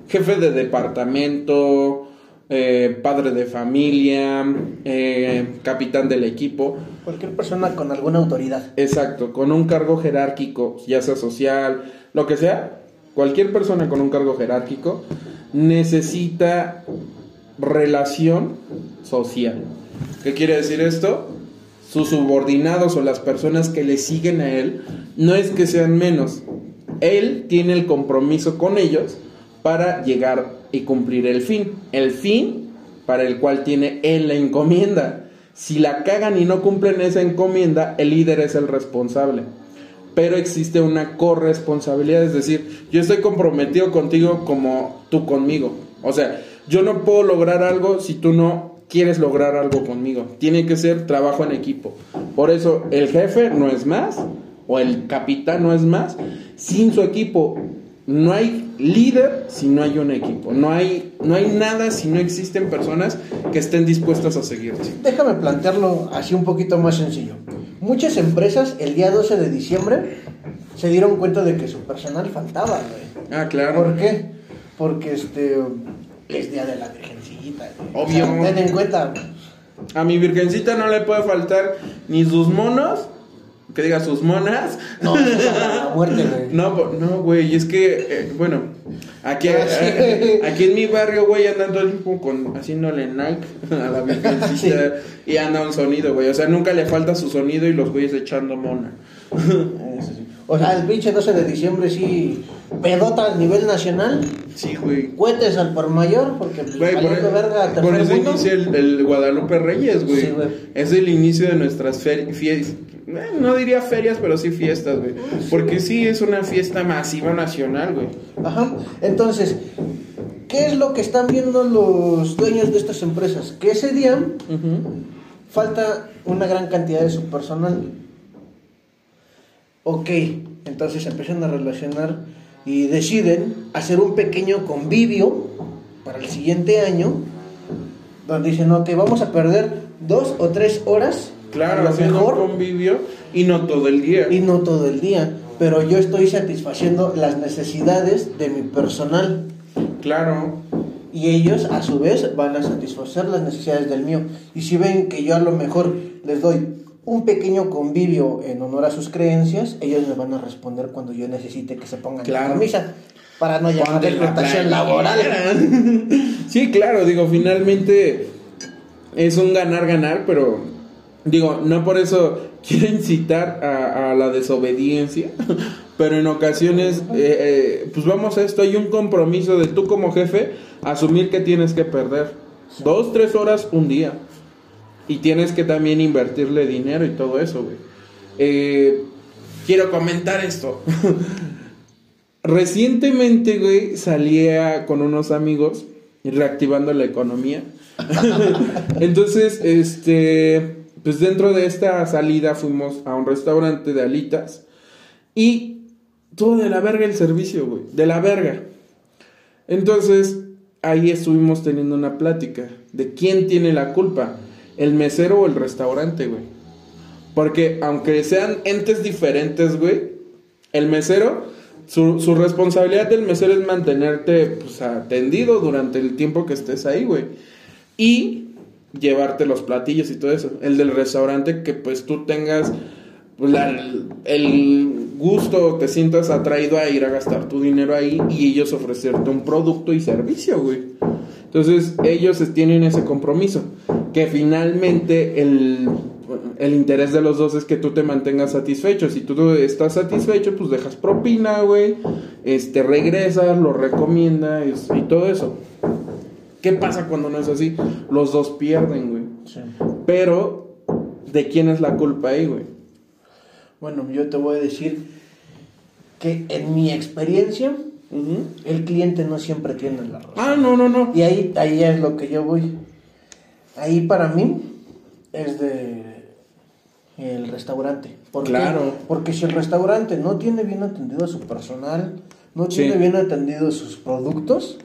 jefe 0.07 0.35
de 0.35 0.51
departamento, 0.51 2.07
eh, 2.47 2.97
padre 3.03 3.31
de 3.31 3.45
familia, 3.45 4.45
eh, 4.85 5.59
capitán 5.61 6.07
del 6.07 6.23
equipo. 6.23 6.77
Cualquier 7.03 7.35
persona 7.35 7.75
con 7.75 7.91
alguna 7.91 8.19
autoridad. 8.19 8.71
Exacto, 8.77 9.33
con 9.33 9.51
un 9.51 9.65
cargo 9.65 9.97
jerárquico, 9.97 10.77
ya 10.87 11.01
sea 11.01 11.17
social, 11.17 11.91
lo 12.13 12.27
que 12.27 12.37
sea, 12.37 12.79
cualquier 13.13 13.51
persona 13.51 13.89
con 13.89 13.99
un 13.99 14.09
cargo 14.09 14.37
jerárquico 14.37 15.03
necesita 15.51 16.85
relación 17.59 18.55
social. 19.03 19.63
¿Qué 20.23 20.33
quiere 20.33 20.57
decir 20.57 20.81
esto? 20.81 21.29
Sus 21.91 22.09
subordinados 22.09 22.95
o 22.95 23.01
las 23.01 23.19
personas 23.19 23.69
que 23.69 23.83
le 23.83 23.97
siguen 23.97 24.41
a 24.41 24.51
él 24.51 24.81
no 25.17 25.33
es 25.35 25.49
que 25.51 25.65
sean 25.65 25.97
menos. 25.97 26.43
Él 27.01 27.45
tiene 27.47 27.73
el 27.73 27.85
compromiso 27.85 28.57
con 28.57 28.77
ellos 28.77 29.17
para 29.63 30.03
llegar 30.03 30.59
y 30.71 30.81
cumplir 30.81 31.25
el 31.25 31.41
fin. 31.41 31.71
El 31.91 32.11
fin 32.11 32.69
para 33.05 33.23
el 33.23 33.39
cual 33.39 33.63
tiene 33.63 33.99
él 34.03 34.27
la 34.27 34.35
encomienda. 34.35 35.29
Si 35.53 35.79
la 35.79 36.03
cagan 36.03 36.39
y 36.39 36.45
no 36.45 36.61
cumplen 36.61 37.01
esa 37.01 37.21
encomienda, 37.21 37.95
el 37.97 38.11
líder 38.11 38.39
es 38.39 38.55
el 38.55 38.67
responsable. 38.67 39.43
Pero 40.15 40.37
existe 40.37 40.81
una 40.81 41.17
corresponsabilidad, 41.17 42.23
es 42.23 42.33
decir, 42.33 42.85
yo 42.91 43.01
estoy 43.01 43.17
comprometido 43.17 43.91
contigo 43.91 44.45
como 44.45 45.05
tú 45.09 45.25
conmigo. 45.25 45.75
O 46.03 46.13
sea, 46.13 46.41
yo 46.67 46.81
no 46.81 47.03
puedo 47.03 47.23
lograr 47.23 47.63
algo 47.63 47.99
si 47.99 48.13
tú 48.13 48.31
no 48.33 48.78
quieres 48.89 49.19
lograr 49.19 49.55
algo 49.55 49.85
conmigo. 49.85 50.25
Tiene 50.39 50.65
que 50.65 50.75
ser 50.75 51.07
trabajo 51.07 51.43
en 51.43 51.51
equipo. 51.51 51.95
Por 52.35 52.49
eso 52.49 52.85
el 52.91 53.07
jefe 53.07 53.49
no 53.49 53.69
es 53.69 53.85
más, 53.85 54.17
o 54.67 54.79
el 54.79 55.07
capitán 55.07 55.63
no 55.63 55.73
es 55.73 55.81
más, 55.81 56.17
sin 56.55 56.93
su 56.93 57.01
equipo. 57.01 57.57
No 58.07 58.33
hay 58.33 58.73
líder 58.79 59.45
si 59.49 59.67
no 59.67 59.83
hay 59.83 59.99
un 59.99 60.09
equipo. 60.09 60.51
No 60.51 60.71
hay, 60.71 61.13
no 61.23 61.35
hay 61.35 61.47
nada 61.47 61.91
si 61.91 62.07
no 62.07 62.19
existen 62.19 62.69
personas 62.69 63.17
que 63.51 63.59
estén 63.59 63.85
dispuestas 63.85 64.35
a 64.35 64.41
seguirte. 64.43 64.89
Déjame 65.03 65.35
plantearlo 65.35 66.09
así 66.11 66.33
un 66.33 66.43
poquito 66.43 66.77
más 66.79 66.95
sencillo. 66.97 67.35
Muchas 67.81 68.17
empresas 68.17 68.75
el 68.79 68.95
día 68.95 69.11
12 69.11 69.37
de 69.37 69.49
diciembre 69.51 70.17
se 70.75 70.89
dieron 70.89 71.17
cuenta 71.17 71.43
de 71.43 71.55
que 71.55 71.67
su 71.67 71.79
personal 71.79 72.27
faltaba, 72.29 72.81
Ah, 73.31 73.47
claro. 73.47 73.83
¿Por 73.83 73.95
qué? 73.95 74.25
Porque 74.77 75.13
este 75.13 75.57
es 76.29 76.51
día 76.51 76.65
de 76.65 76.77
la 76.77 76.91
virgencita. 77.51 77.83
Obvio. 77.93 78.43
ten 78.43 78.57
en 78.57 78.71
cuenta. 78.71 79.13
A 79.95 80.03
mi 80.03 80.17
virgencita 80.17 80.75
no 80.75 80.87
le 80.87 81.01
puede 81.01 81.23
faltar 81.23 81.77
ni 82.07 82.25
sus 82.25 82.47
monos 82.47 83.07
que 83.73 83.83
diga 83.83 83.99
sus 83.99 84.21
monas. 84.21 84.77
No, 85.01 85.15
muerte, 85.95 86.23
güey. 86.23 86.47
No, 86.51 86.91
no, 86.93 87.21
güey, 87.21 87.55
es 87.55 87.65
que, 87.65 88.07
eh, 88.09 88.31
bueno, 88.37 88.61
aquí, 89.23 89.47
ah, 89.49 89.65
eh, 89.81 90.41
aquí 90.45 90.65
en 90.65 90.75
mi 90.75 90.87
barrio, 90.87 91.27
güey, 91.27 91.47
andan 91.47 91.71
todo 91.71 91.83
el 91.83 91.91
tiempo 91.91 92.19
con, 92.19 92.55
haciéndole 92.57 93.07
Nike 93.07 93.45
a 93.71 93.89
la 93.89 94.01
virgencita 94.01 94.95
y 95.25 95.37
anda 95.37 95.61
un 95.61 95.73
sonido, 95.73 96.13
güey. 96.13 96.29
O 96.29 96.33
sea, 96.33 96.47
nunca 96.47 96.73
le 96.73 96.85
falta 96.85 97.15
su 97.15 97.29
sonido 97.29 97.67
y 97.67 97.73
los 97.73 97.91
güeyes 97.91 98.13
echando 98.13 98.55
mona. 98.55 98.91
O 100.51 100.57
sea, 100.57 100.77
el 100.77 100.87
pinche 100.87 101.11
12 101.11 101.31
de 101.31 101.43
diciembre 101.45 101.89
sí 101.89 102.43
pedota 102.81 103.33
a 103.33 103.35
nivel 103.35 103.67
nacional. 103.67 104.19
Sí, 104.55 104.75
güey. 104.75 105.09
Cuentes 105.09 105.55
al 105.57 105.75
por 105.75 105.89
mayor, 105.89 106.39
porque 106.39 106.63
pues, 106.63 106.77
güey, 106.77 106.95
por, 106.95 107.03
e- 107.03 107.31
verga, 107.31 107.81
por 107.81 107.95
eso 107.95 108.15
inicia 108.15 108.53
el, 108.53 108.73
el, 108.73 109.05
Guadalupe 109.05 109.59
Reyes, 109.59 110.05
güey. 110.05 110.21
Sí, 110.21 110.31
güey. 110.35 110.47
Es 110.73 110.91
el 110.91 111.07
inicio 111.07 111.47
de 111.47 111.55
nuestras 111.55 111.99
fiestas 111.99 112.73
eh, 113.15 113.31
no 113.39 113.55
diría 113.55 113.81
ferias, 113.81 114.17
pero 114.21 114.37
sí 114.37 114.51
fiestas, 114.51 114.99
güey. 114.99 115.13
Porque 115.49 115.79
sí 115.79 116.07
es 116.07 116.21
una 116.21 116.43
fiesta 116.43 116.83
masiva 116.83 117.33
nacional, 117.33 117.95
güey. 117.95 118.07
Ajá. 118.43 118.75
Entonces, 119.01 119.55
¿qué 120.47 120.67
es 120.67 120.77
lo 120.77 120.93
que 120.93 121.01
están 121.01 121.27
viendo 121.27 121.63
los 121.63 122.37
dueños 122.37 122.71
de 122.71 122.77
estas 122.77 123.01
empresas? 123.01 123.55
Que 123.59 123.71
ese 123.71 123.93
día 123.93 124.19
falta 125.49 126.09
una 126.25 126.45
gran 126.45 126.67
cantidad 126.67 127.01
de 127.01 127.09
su 127.09 127.23
personal. 127.25 127.91
Ok, 129.83 130.09
entonces 130.65 131.05
empiezan 131.05 131.43
a 131.43 131.47
relacionar 131.47 132.19
y 132.65 132.87
deciden 132.87 133.55
hacer 133.73 133.99
un 133.99 134.15
pequeño 134.15 134.65
convivio 134.65 135.47
para 136.03 136.19
el 136.19 136.27
siguiente 136.27 136.81
año, 136.81 137.13
donde 138.27 138.51
dicen, 138.51 138.71
ok, 138.71 138.89
vamos 138.95 139.21
a 139.21 139.31
perder 139.31 139.89
dos 140.01 140.35
o 140.37 140.49
tres 140.49 140.81
horas 140.85 141.31
Claro, 141.51 141.87
haciendo 141.87 142.27
un 142.27 142.49
convivio 142.49 142.99
y 143.33 143.43
no 143.43 143.65
todo 143.65 143.87
el 143.87 144.01
día. 144.01 144.27
Y 144.29 144.39
no 144.39 144.59
todo 144.59 144.87
el 144.87 145.01
día, 145.01 145.33
pero 145.57 145.87
yo 145.87 145.97
estoy 145.97 146.27
satisfaciendo 146.27 147.13
las 147.15 147.37
necesidades 147.37 148.37
de 148.37 148.49
mi 148.49 148.61
personal. 148.61 149.45
Claro. 150.01 150.59
Y 151.11 151.29
ellos 151.29 151.65
a 151.65 151.81
su 151.81 151.99
vez 151.99 152.35
van 152.35 152.55
a 152.55 152.61
satisfacer 152.61 153.25
las 153.25 153.41
necesidades 153.41 153.89
del 153.89 154.03
mío. 154.03 154.21
Y 154.53 154.61
si 154.61 154.77
ven 154.77 155.09
que 155.09 155.23
yo 155.23 155.35
a 155.35 155.39
lo 155.39 155.51
mejor 155.51 155.95
les 156.23 156.41
doy 156.41 156.67
un 157.09 157.25
pequeño 157.25 157.69
convivio 157.69 158.41
en 158.45 158.61
honor 158.61 158.85
a 158.85 158.91
sus 158.91 159.09
creencias, 159.09 159.77
ellos 159.81 160.07
me 160.07 160.13
van 160.13 160.33
a 160.33 160.37
responder 160.39 160.89
cuando 160.89 161.11
yo 161.11 161.27
necesite 161.27 161.75
que 161.75 161.87
se 161.87 161.97
pongan 161.97 162.23
claro. 162.23 162.49
la 162.49 162.53
camisa 162.53 162.93
para 163.39 163.59
no 163.59 163.71
llamar 163.71 164.03
explotación 164.05 164.69
laboral. 164.69 165.19
sí, 166.49 166.71
claro, 166.71 167.05
digo, 167.05 167.27
finalmente 167.27 168.27
es 169.15 169.37
un 169.37 169.53
ganar-ganar, 169.53 170.25
pero 170.25 170.79
Digo, 171.25 171.61
no 171.63 171.83
por 171.83 171.97
eso 171.97 172.39
quiero 172.67 172.87
incitar 172.87 173.63
a, 173.63 174.15
la 174.15 174.29
desobediencia, 174.29 175.31
pero 175.97 176.17
en 176.17 176.27
ocasiones, 176.27 176.99
eh, 177.13 177.37
eh, 177.39 177.91
pues 177.93 178.05
vamos 178.05 178.37
a 178.37 178.43
esto, 178.43 178.61
hay 178.61 178.75
un 178.75 178.87
compromiso 178.87 179.57
de 179.57 179.67
tú 179.67 179.85
como 179.85 180.11
jefe 180.11 180.53
asumir 180.81 181.29
que 181.29 181.39
tienes 181.39 181.73
que 181.73 181.85
perder 181.85 182.31
dos, 182.83 183.13
tres 183.13 183.35
horas 183.35 183.67
un 183.71 183.87
día. 183.87 184.13
Y 185.09 185.17
tienes 185.17 185.51
que 185.51 185.65
también 185.65 185.99
invertirle 185.99 186.65
dinero 186.65 187.05
y 187.05 187.09
todo 187.09 187.41
eso, 187.41 187.63
güey. 187.63 187.75
Eh, 188.37 189.03
quiero 189.67 189.91
comentar 189.91 190.45
esto. 190.45 190.81
Recientemente, 192.43 193.57
güey, 193.57 193.97
salía 193.97 194.85
con 194.85 195.01
unos 195.01 195.31
amigos 195.31 195.83
reactivando 196.23 196.93
la 196.93 197.03
economía. 197.03 197.63
Entonces, 199.01 199.59
este 199.61 200.79
pues 201.03 201.19
dentro 201.19 201.53
de 201.53 201.65
esta 201.65 202.05
salida 202.05 202.55
fuimos 202.55 203.01
a 203.05 203.15
un 203.15 203.25
restaurante 203.25 203.93
de 203.93 204.01
alitas 204.01 204.65
y 205.33 205.81
todo 206.35 206.57
de 206.57 206.69
la 206.69 206.79
verga 206.79 207.05
el 207.05 207.13
servicio, 207.13 207.65
güey, 207.65 207.83
de 207.93 208.05
la 208.05 208.19
verga. 208.19 208.63
Entonces, 209.67 210.39
ahí 210.81 211.11
estuvimos 211.11 211.63
teniendo 211.63 211.95
una 211.95 212.17
plática 212.17 212.69
de 212.91 213.13
quién 213.13 213.47
tiene 213.47 213.73
la 213.73 213.93
culpa, 213.93 214.37
el 214.79 214.93
mesero 214.93 215.41
o 215.41 215.45
el 215.45 215.53
restaurante, 215.53 216.25
güey. 216.25 216.41
Porque 217.35 217.79
aunque 217.83 218.23
sean 218.23 218.57
entes 218.63 219.03
diferentes, 219.03 219.79
güey, 219.79 220.13
el 220.73 220.87
mesero, 220.87 221.43
su, 221.85 222.19
su 222.19 222.33
responsabilidad 222.33 223.09
del 223.09 223.21
mesero 223.21 223.53
es 223.53 223.65
mantenerte 223.67 224.47
pues, 224.47 224.81
atendido 224.81 225.59
durante 225.59 225.99
el 225.99 226.15
tiempo 226.15 226.45
que 226.45 226.53
estés 226.53 226.85
ahí, 226.85 227.03
güey. 227.03 227.25
Y 227.97 228.45
llevarte 228.97 229.45
los 229.45 229.61
platillos 229.61 230.09
y 230.09 230.15
todo 230.15 230.31
eso. 230.31 230.51
El 230.61 230.77
del 230.77 230.91
restaurante 230.91 231.61
que 231.61 231.73
pues 231.73 232.05
tú 232.05 232.25
tengas 232.25 232.71
pues, 233.37 233.53
el 234.25 235.09
gusto, 235.17 235.75
te 235.75 235.89
sientas 235.89 236.29
atraído 236.29 236.77
a 236.77 236.89
ir 236.89 237.03
a 237.03 237.09
gastar 237.09 237.49
tu 237.49 237.61
dinero 237.61 237.95
ahí 237.95 238.17
y 238.29 238.47
ellos 238.47 238.71
ofrecerte 238.71 239.29
un 239.29 239.43
producto 239.43 239.91
y 239.91 239.99
servicio, 239.99 240.61
güey. 240.61 240.79
Entonces 241.49 241.95
ellos 242.03 242.37
tienen 242.53 242.83
ese 242.83 243.03
compromiso, 243.03 243.63
que 244.13 244.27
finalmente 244.27 245.41
el, 245.41 245.89
el 246.59 246.73
interés 246.75 247.11
de 247.11 247.21
los 247.21 247.39
dos 247.39 247.55
es 247.55 247.65
que 247.65 247.75
tú 247.75 247.89
te 247.89 248.03
mantengas 248.03 248.51
satisfecho. 248.51 249.09
Si 249.09 249.21
tú 249.21 249.51
estás 249.53 249.93
satisfecho, 249.93 250.55
pues 250.55 250.69
dejas 250.69 250.95
propina, 250.95 251.61
güey, 251.61 251.95
este, 252.43 252.83
regresas, 252.83 253.57
lo 253.57 253.73
recomiendas 253.73 254.89
y 254.95 255.01
todo 255.01 255.25
eso. 255.25 255.55
¿Qué 256.61 256.73
pasa 256.73 257.07
cuando 257.07 257.31
no 257.31 257.39
es 257.39 257.47
así? 257.47 257.75
Los 258.11 258.31
dos 258.31 258.51
pierden, 258.51 259.09
güey. 259.09 259.23
Sí. 259.45 259.61
Pero, 260.05 260.75
¿de 261.31 261.47
quién 261.47 261.67
es 261.67 261.81
la 261.81 261.95
culpa 261.95 262.29
ahí, 262.29 262.45
güey? 262.45 262.63
Bueno, 263.81 264.05
yo 264.11 264.29
te 264.29 264.37
voy 264.37 264.57
a 264.57 264.61
decir 264.61 265.03
que 266.19 266.45
en 266.49 266.75
mi 266.75 266.91
experiencia, 266.91 267.75
el 268.11 268.85
cliente 268.85 269.23
no 269.23 269.37
siempre 269.37 269.75
tiene 269.75 270.01
la 270.07 270.19
razón. 270.19 270.33
Ah, 270.37 270.55
no, 270.57 270.75
no, 270.75 270.89
no. 270.89 271.11
Y 271.13 271.21
ahí, 271.21 271.53
ahí 271.55 271.83
es 271.83 271.99
lo 271.99 272.17
que 272.17 272.27
yo 272.27 272.43
voy. 272.43 272.77
Ahí 273.75 274.01
para 274.01 274.29
mí 274.29 274.61
es 275.31 275.59
de 275.59 276.09
el 277.17 277.49
restaurante. 277.49 278.15
¿Por 278.31 278.45
claro. 278.45 278.93
Porque 279.07 279.33
si 279.33 279.45
el 279.45 279.51
restaurante 279.51 280.17
no 280.17 280.37
tiene 280.37 280.63
bien 280.63 280.83
atendido 280.83 281.25
a 281.25 281.27
su 281.27 281.41
personal, 281.41 282.21
no 282.55 282.67
tiene 282.67 282.97
bien 282.97 283.15
atendido 283.15 283.67
a 283.67 283.71
sus 283.71 283.97
productos, 283.97 284.79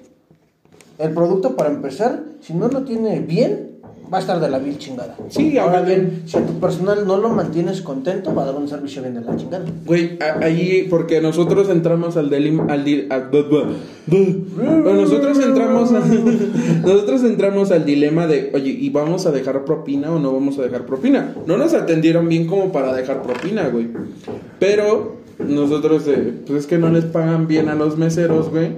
el 0.98 1.12
producto, 1.12 1.56
para 1.56 1.70
empezar, 1.70 2.24
si 2.40 2.54
no 2.54 2.68
lo 2.68 2.84
tiene 2.84 3.20
bien, 3.20 3.73
va 4.12 4.18
a 4.18 4.20
estar 4.20 4.38
de 4.40 4.48
la 4.50 4.58
vil 4.58 4.78
chingada. 4.78 5.16
Sí, 5.28 5.56
ahora 5.58 5.80
bien, 5.82 6.22
si 6.26 6.36
a 6.36 6.44
tu 6.46 6.52
personal 6.60 7.06
no 7.06 7.16
lo 7.16 7.30
mantienes 7.30 7.80
contento, 7.82 8.34
va 8.34 8.42
a 8.42 8.46
dar 8.46 8.54
un 8.56 8.68
servicio 8.68 9.02
bien 9.02 9.14
de 9.14 9.22
la 9.22 9.34
chingada. 9.36 9.64
Güey, 9.86 10.18
ahí, 10.42 10.86
porque 10.90 11.20
nosotros 11.20 11.68
entramos 11.70 12.16
al 12.16 12.30
delim, 12.30 12.68
al 12.70 12.84
di- 12.84 13.06
a- 13.10 13.30
bu- 13.30 13.48
bu- 13.48 13.64
bu- 14.06 14.44
Bueno, 14.82 15.00
nosotros 15.02 15.38
entramos, 15.38 15.92
a- 15.92 16.00
nosotros 16.86 17.24
entramos 17.24 17.70
al 17.70 17.84
dilema 17.84 18.26
de, 18.26 18.50
oye, 18.54 18.70
¿y 18.70 18.90
vamos 18.90 19.26
a 19.26 19.32
dejar 19.32 19.64
propina 19.64 20.12
o 20.12 20.18
no 20.18 20.32
vamos 20.32 20.58
a 20.58 20.62
dejar 20.62 20.86
propina? 20.86 21.34
No 21.46 21.56
nos 21.56 21.74
atendieron 21.74 22.28
bien 22.28 22.46
como 22.46 22.72
para 22.72 22.92
dejar 22.94 23.22
propina, 23.22 23.68
güey. 23.68 23.88
Pero 24.58 25.16
nosotros, 25.38 26.06
eh, 26.08 26.32
pues 26.46 26.60
es 26.60 26.66
que 26.66 26.78
no 26.78 26.90
les 26.90 27.04
pagan 27.06 27.46
bien 27.48 27.68
a 27.68 27.74
los 27.74 27.96
meseros, 27.98 28.50
güey. 28.50 28.68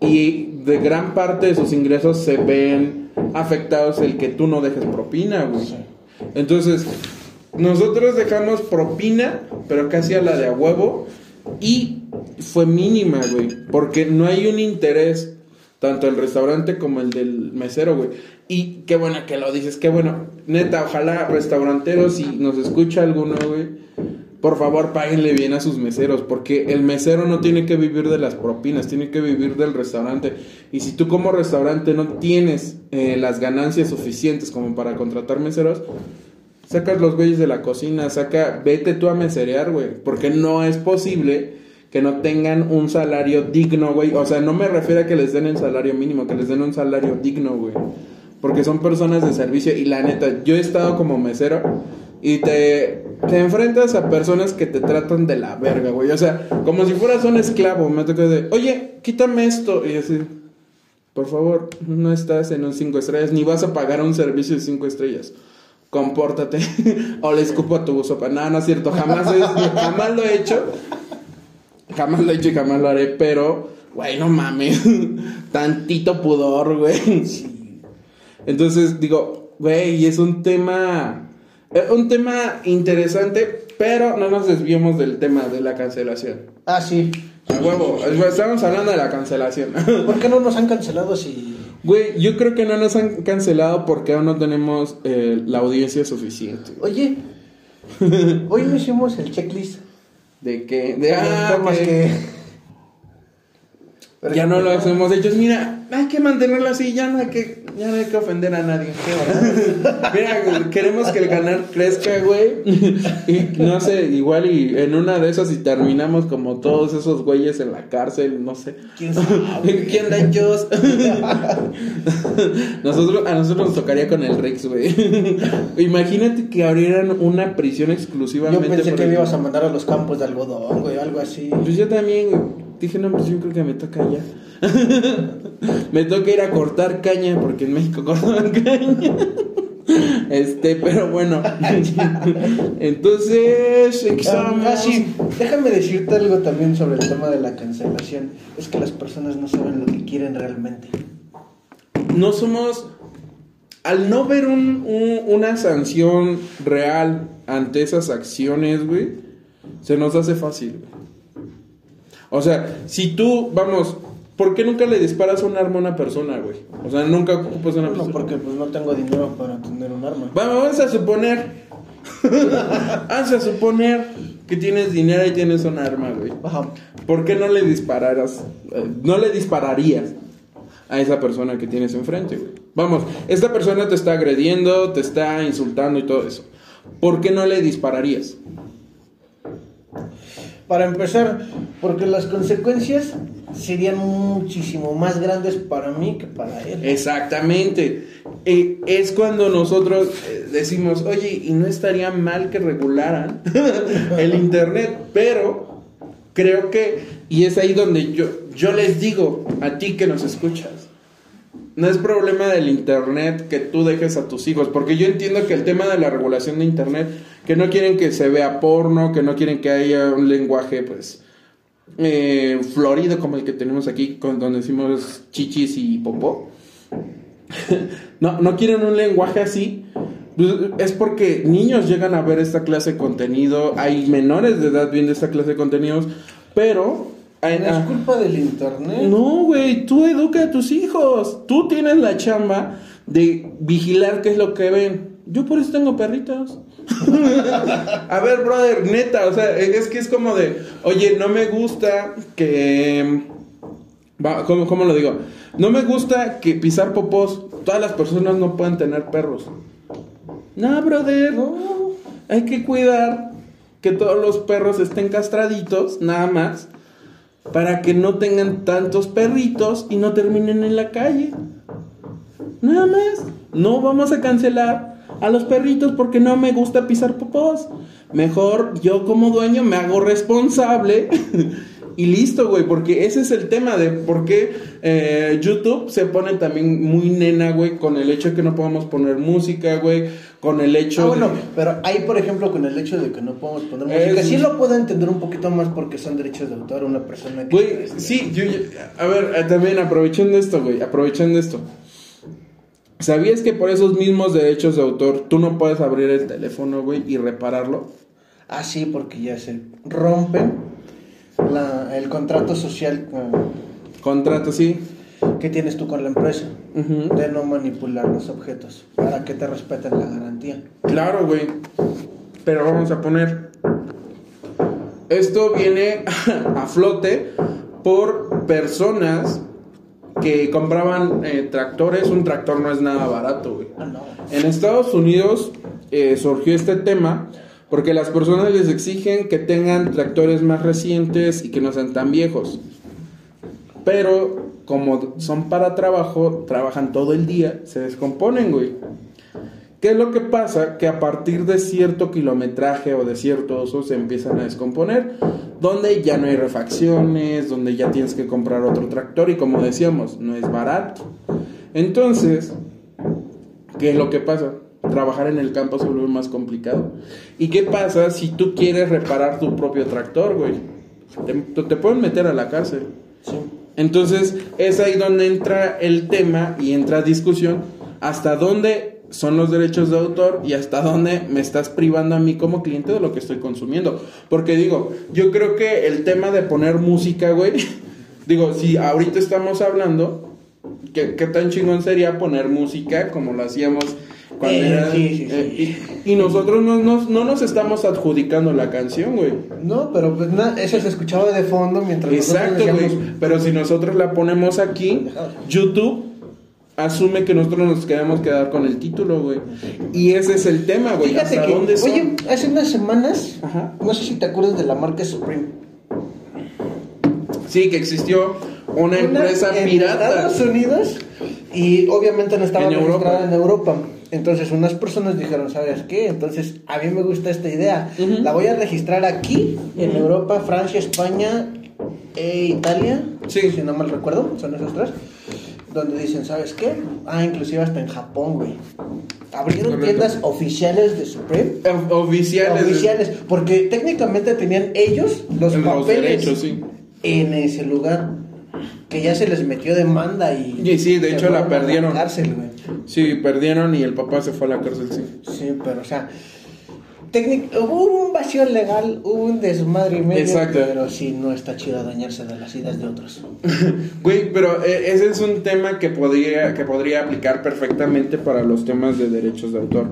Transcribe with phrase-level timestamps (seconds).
[0.00, 3.01] Y de gran parte de sus ingresos se ven
[3.34, 5.74] afectados el que tú no dejes propina, güey.
[6.34, 6.86] Entonces,
[7.56, 11.06] nosotros dejamos propina, pero casi a la de a huevo.
[11.60, 12.04] Y
[12.38, 13.48] fue mínima, güey.
[13.70, 15.34] Porque no hay un interés,
[15.78, 18.10] tanto el restaurante como el del mesero, güey.
[18.48, 20.26] Y qué bueno que lo dices, qué bueno.
[20.46, 23.82] Neta, ojalá restauranteros, si nos escucha alguno, güey.
[24.42, 28.18] Por favor, páguenle bien a sus meseros, porque el mesero no tiene que vivir de
[28.18, 30.32] las propinas, tiene que vivir del restaurante.
[30.72, 35.82] Y si tú como restaurante no tienes eh, las ganancias suficientes como para contratar meseros,
[36.66, 40.76] sacas los güeyes de la cocina, saca, vete tú a meserear, güey, porque no es
[40.76, 41.52] posible
[41.92, 44.12] que no tengan un salario digno, güey.
[44.12, 46.62] O sea, no me refiero a que les den el salario mínimo, que les den
[46.62, 47.74] un salario digno, güey.
[48.40, 51.62] Porque son personas de servicio y la neta, yo he estado como mesero
[52.22, 56.10] y te, te enfrentas a personas que te tratan de la verga, güey.
[56.10, 57.88] O sea, como si fueras un esclavo.
[57.88, 59.84] Me toca de, oye, quítame esto.
[59.86, 60.20] Y así,
[61.14, 64.60] por favor, no estás en un 5 estrellas, ni vas a pagar un servicio de
[64.60, 65.32] 5 estrellas.
[65.90, 66.58] Compórtate.
[67.20, 68.28] o le escupo a tu sopa.
[68.28, 70.64] No, no es cierto, jamás, es- jamás lo he hecho.
[71.96, 74.80] Jamás lo he hecho y jamás lo haré, pero, güey, no mames.
[75.52, 77.24] Tantito pudor, güey.
[78.46, 81.28] Entonces, digo, güey, es un tema.
[81.74, 86.42] Es un tema interesante, pero no nos desviemos del tema de la cancelación.
[86.66, 87.10] Ah, sí.
[87.48, 89.72] A huevo, estamos hablando de la cancelación.
[90.06, 91.56] ¿Por qué no nos han cancelado si...
[91.82, 96.04] Güey, yo creo que no nos han cancelado porque aún no tenemos eh, la audiencia
[96.04, 96.72] suficiente.
[96.80, 97.16] Oye,
[98.48, 99.80] hoy no hicimos el checklist
[100.42, 100.96] ¿De qué?
[100.96, 102.10] de ah, que
[104.20, 104.34] que...
[104.34, 105.30] ya no los hemos hecho.
[105.36, 108.62] Mira, hay que mantenerlo así, ya no hay que, ya no hay que ofender a
[108.62, 108.88] nadie.
[110.14, 112.52] Mira, queremos que el canal crezca, güey.
[113.26, 117.60] Y no sé, igual y en una de esas y terminamos como todos esos güeyes
[117.60, 118.76] en la cárcel, no sé.
[118.98, 119.86] ¿Quién sabe?
[119.90, 120.66] ¿Quién da ellos?
[122.84, 124.94] nosotros, a nosotros nos tocaría con el Rex, güey.
[125.78, 128.68] Imagínate que abrieran una prisión Yo exclusivamente.
[128.68, 131.20] pensé por que el- me ibas a mandar a los campos de algodón, güey, algo
[131.20, 131.50] así.
[131.50, 132.71] Pues yo también, güey.
[132.82, 134.20] Dije, no, pues yo creo que me toca ya.
[135.92, 139.16] me toca ir a cortar caña, porque en México cortaban caña.
[140.30, 141.42] este, pero bueno.
[142.80, 147.56] Entonces, ¿en qué Ah, ah, sí, déjame decirte algo también sobre el tema de la
[147.56, 148.30] cancelación.
[148.58, 150.88] Es que las personas no saben lo que quieren realmente.
[152.16, 152.86] no somos.
[153.84, 159.08] Al no ver un- un- una sanción real ante esas acciones, güey,
[159.80, 161.02] se nos hace fácil, güey.
[162.34, 163.94] O sea, si tú, vamos,
[164.36, 166.56] ¿por qué nunca le disparas un arma a una persona, güey?
[166.84, 168.12] O sea, nunca ocupas una No, pistola.
[168.12, 170.30] porque pues no tengo dinero para tener un arma.
[170.34, 171.62] Vamos a suponer.
[173.08, 174.06] Vamos a suponer
[174.46, 176.32] que tienes dinero y tienes un arma, güey.
[176.42, 176.68] Ajá.
[177.06, 178.42] ¿Por qué no le dispararas?
[178.72, 180.12] eh, no le dispararías
[180.88, 182.50] a esa persona que tienes enfrente, güey.
[182.74, 186.44] Vamos, esta persona te está agrediendo, te está insultando y todo eso.
[187.00, 188.36] ¿Por qué no le dispararías?
[190.72, 191.38] Para empezar,
[191.82, 193.12] porque las consecuencias
[193.54, 196.82] serían muchísimo más grandes para mí que para él.
[196.82, 198.06] Exactamente.
[198.46, 203.42] Eh, es cuando nosotros eh, decimos, oye, y no estaría mal que regularan
[204.18, 205.82] el Internet, pero
[206.32, 210.81] creo que, y es ahí donde yo, yo les digo a ti que nos escuchas,
[211.74, 215.54] no es problema del Internet que tú dejes a tus hijos, porque yo entiendo que
[215.54, 217.08] el tema de la regulación de Internet,
[217.46, 221.22] que no quieren que se vea porno, que no quieren que haya un lenguaje, pues,
[221.98, 226.50] eh, florido como el que tenemos aquí, con, donde decimos chichis y popó.
[228.20, 229.86] no, no quieren un lenguaje así.
[230.36, 234.90] Pues, Es porque niños llegan a ver esta clase de contenido, hay menores de edad
[234.90, 236.06] viendo esta clase de contenidos,
[236.54, 237.11] pero...
[237.42, 239.02] No es culpa del internet.
[239.08, 241.44] no, güey, tú educa a tus hijos.
[241.48, 245.16] Tú tienes la chamba de vigilar qué es lo que ven.
[245.26, 246.60] Yo por eso tengo perritos.
[248.08, 252.14] a ver, brother, neta, o sea, es que es como de, oye, no me gusta
[252.36, 253.24] que...
[254.24, 255.16] Va, ¿cómo, cómo lo digo?
[255.58, 257.40] No me gusta que pisar popós.
[257.64, 259.46] Todas las personas no pueden tener perros.
[260.54, 261.32] No, brother.
[261.32, 261.56] No.
[262.28, 263.32] Hay que cuidar
[263.80, 266.68] que todos los perros estén castraditos, nada más,
[267.50, 271.32] para que no tengan tantos perritos y no terminen en la calle.
[272.60, 273.26] Nada más.
[273.52, 277.68] No vamos a cancelar a los perritos porque no me gusta pisar popós.
[278.12, 281.08] Mejor yo como dueño me hago responsable
[281.96, 284.52] y listo, güey, porque ese es el tema de por qué
[284.82, 288.86] eh, YouTube se pone también muy nena, güey, con el hecho de que no podemos
[288.86, 290.08] poner música, güey,
[290.40, 293.34] con el hecho ah, bueno, pero ahí, por ejemplo, con el hecho de que no
[293.34, 296.84] podemos poner música, sí lo puedo entender un poquito más porque son derechos de autor
[296.84, 297.54] una persona que...
[297.54, 298.44] Güey, sí, yo,
[298.98, 301.60] a ver, eh, también aprovechando esto, güey, aprovechando esto.
[302.98, 307.02] ¿Sabías que por esos mismos derechos de autor tú no puedes abrir el teléfono, güey,
[307.06, 307.88] y repararlo?
[308.48, 310.72] Ah, sí, porque ya se rompen
[311.52, 313.08] la, el contrato social.
[314.02, 314.80] contrato, sí.
[315.38, 316.46] ¿Qué tienes tú con la empresa?
[316.74, 320.62] De no manipular los objetos para que te respeten la garantía.
[320.82, 321.46] Claro, güey.
[322.44, 323.52] Pero vamos a poner.
[325.08, 326.04] Esto viene
[326.56, 327.32] a flote
[327.84, 329.42] por personas
[330.20, 332.08] que compraban eh, tractores.
[332.08, 333.68] Un tractor no es nada barato, güey.
[333.78, 333.92] Ah,
[334.30, 335.52] en Estados Unidos
[335.90, 337.28] eh, surgió este tema
[337.72, 342.10] porque las personas les exigen que tengan tractores más recientes y que no sean tan
[342.10, 342.60] viejos.
[343.82, 348.72] Pero como son para trabajo, trabajan todo el día, se descomponen, güey.
[349.80, 350.76] ¿Qué es lo que pasa?
[350.76, 355.14] Que a partir de cierto kilometraje o de cierto uso se empiezan a descomponer,
[355.58, 360.20] donde ya no hay refacciones, donde ya tienes que comprar otro tractor y como decíamos,
[360.20, 361.04] no es barato.
[361.72, 362.52] Entonces,
[363.78, 364.56] ¿qué es lo que pasa?
[364.92, 366.92] Trabajar en el campo se vuelve más complicado.
[367.38, 370.54] ¿Y qué pasa si tú quieres reparar tu propio tractor, güey?
[371.26, 372.86] Te, pueden meter a la cárcel.
[373.76, 377.62] Entonces, es ahí donde entra el tema y entra discusión
[378.00, 382.36] hasta dónde son los derechos de autor y hasta dónde me estás privando a mí
[382.36, 384.02] como cliente de lo que estoy consumiendo.
[384.28, 387.52] Porque digo, yo creo que el tema de poner música, güey,
[388.26, 390.30] digo, si ahorita estamos hablando,
[390.94, 393.84] ¿qué, qué tan chingón sería poner música como lo hacíamos
[394.42, 399.32] eh, y, nosotros no, no, nos estamos adjudicando la canción, güey.
[399.62, 402.90] No, pero pues eso se escuchaba de fondo mientras Exacto, güey.
[403.20, 405.06] Pero si nosotros la ponemos aquí,
[405.48, 406.12] YouTube
[406.76, 409.40] asume que nosotros nos queremos quedar con el título, güey.
[409.92, 411.10] Y ese es el tema, güey.
[411.10, 413.38] Fíjate que, oye, hace unas semanas,
[413.80, 415.62] no sé si te acuerdas de la marca Supreme.
[417.48, 418.36] Sí, que existió
[418.74, 420.06] una, empresa pirata.
[420.06, 420.96] En Estados Unidos
[421.54, 423.74] y obviamente no estaba registrada en Europa.
[424.12, 426.06] Entonces unas personas dijeron, ¿sabes qué?
[426.06, 427.90] Entonces a mí me gusta esta idea.
[427.98, 431.48] La voy a registrar aquí, en Europa, Francia, España
[432.14, 433.02] e Italia.
[433.26, 433.50] Sí.
[433.50, 434.90] Si no mal recuerdo, son esos tres.
[435.72, 436.74] Donde dicen, ¿sabes qué?
[437.06, 438.54] Ah, inclusive hasta en Japón, güey.
[439.32, 441.52] Abrieron tiendas oficiales de Supreme.
[441.64, 442.64] Eh, oficiales.
[442.64, 443.10] Oficiales.
[443.26, 446.44] Porque técnicamente tenían ellos los, papeles
[447.02, 448.21] en ese lugar.
[448.92, 450.60] Que ya se les metió demanda y...
[450.62, 451.94] Y sí, de hecho la perdieron.
[451.94, 452.48] cárcel, güey.
[452.86, 455.32] Sí, perdieron y el papá se fue a la cárcel, sí.
[455.32, 456.10] Sí, pero o sea,
[457.60, 460.60] hubo un vacío legal, hubo un desmadre y medio, Exacto.
[460.66, 463.22] pero sí no está chido dañarse de las ideas de otros.
[464.02, 468.64] Güey, pero eh, ese es un tema que podría, que podría aplicar perfectamente para los
[468.64, 469.86] temas de derechos de autor.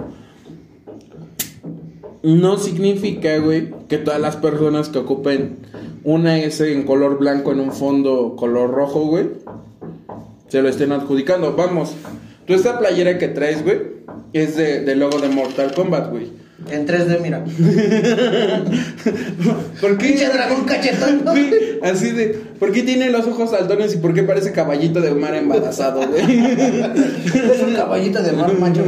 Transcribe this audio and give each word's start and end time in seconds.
No 2.22 2.58
significa, 2.58 3.38
güey, 3.38 3.70
que 3.88 3.98
todas 3.98 4.20
las 4.20 4.36
personas 4.36 4.88
que 4.88 4.98
ocupen 4.98 5.58
una 6.04 6.38
S 6.38 6.72
en 6.72 6.84
color 6.84 7.18
blanco 7.18 7.52
en 7.52 7.60
un 7.60 7.72
fondo 7.72 8.36
color 8.36 8.70
rojo, 8.70 9.06
güey, 9.06 9.30
se 10.48 10.62
lo 10.62 10.68
estén 10.68 10.92
adjudicando. 10.92 11.54
Vamos, 11.56 11.94
Tú 12.50 12.56
esta 12.56 12.80
playera 12.80 13.16
que 13.16 13.28
traes, 13.28 13.62
güey, 13.62 13.80
es 14.32 14.56
de, 14.56 14.80
de 14.80 14.96
logo 14.96 15.20
de 15.20 15.28
Mortal 15.28 15.72
Kombat, 15.72 16.10
güey. 16.10 16.32
En 16.68 16.86
3D, 16.86 17.20
mira. 17.20 17.42
¿Por 19.80 19.96
qué? 19.96 20.08
Pinche 20.08 20.28
dragón 20.28 20.64
cachetón. 20.64 21.22
Así 21.82 22.10
de. 22.10 22.38
¿Por 22.58 22.72
qué 22.72 22.82
tiene 22.82 23.10
los 23.10 23.26
ojos 23.26 23.50
saltones 23.50 23.94
y 23.94 23.98
por 23.98 24.12
qué 24.12 24.22
parece 24.22 24.52
caballito 24.52 25.00
de 25.00 25.12
mar 25.12 25.34
embarazado, 25.34 26.06
güey? 26.06 26.22
es 26.22 27.62
un 27.66 27.74
caballito 27.74 28.22
de 28.22 28.32
mar 28.32 28.52
macho. 28.58 28.84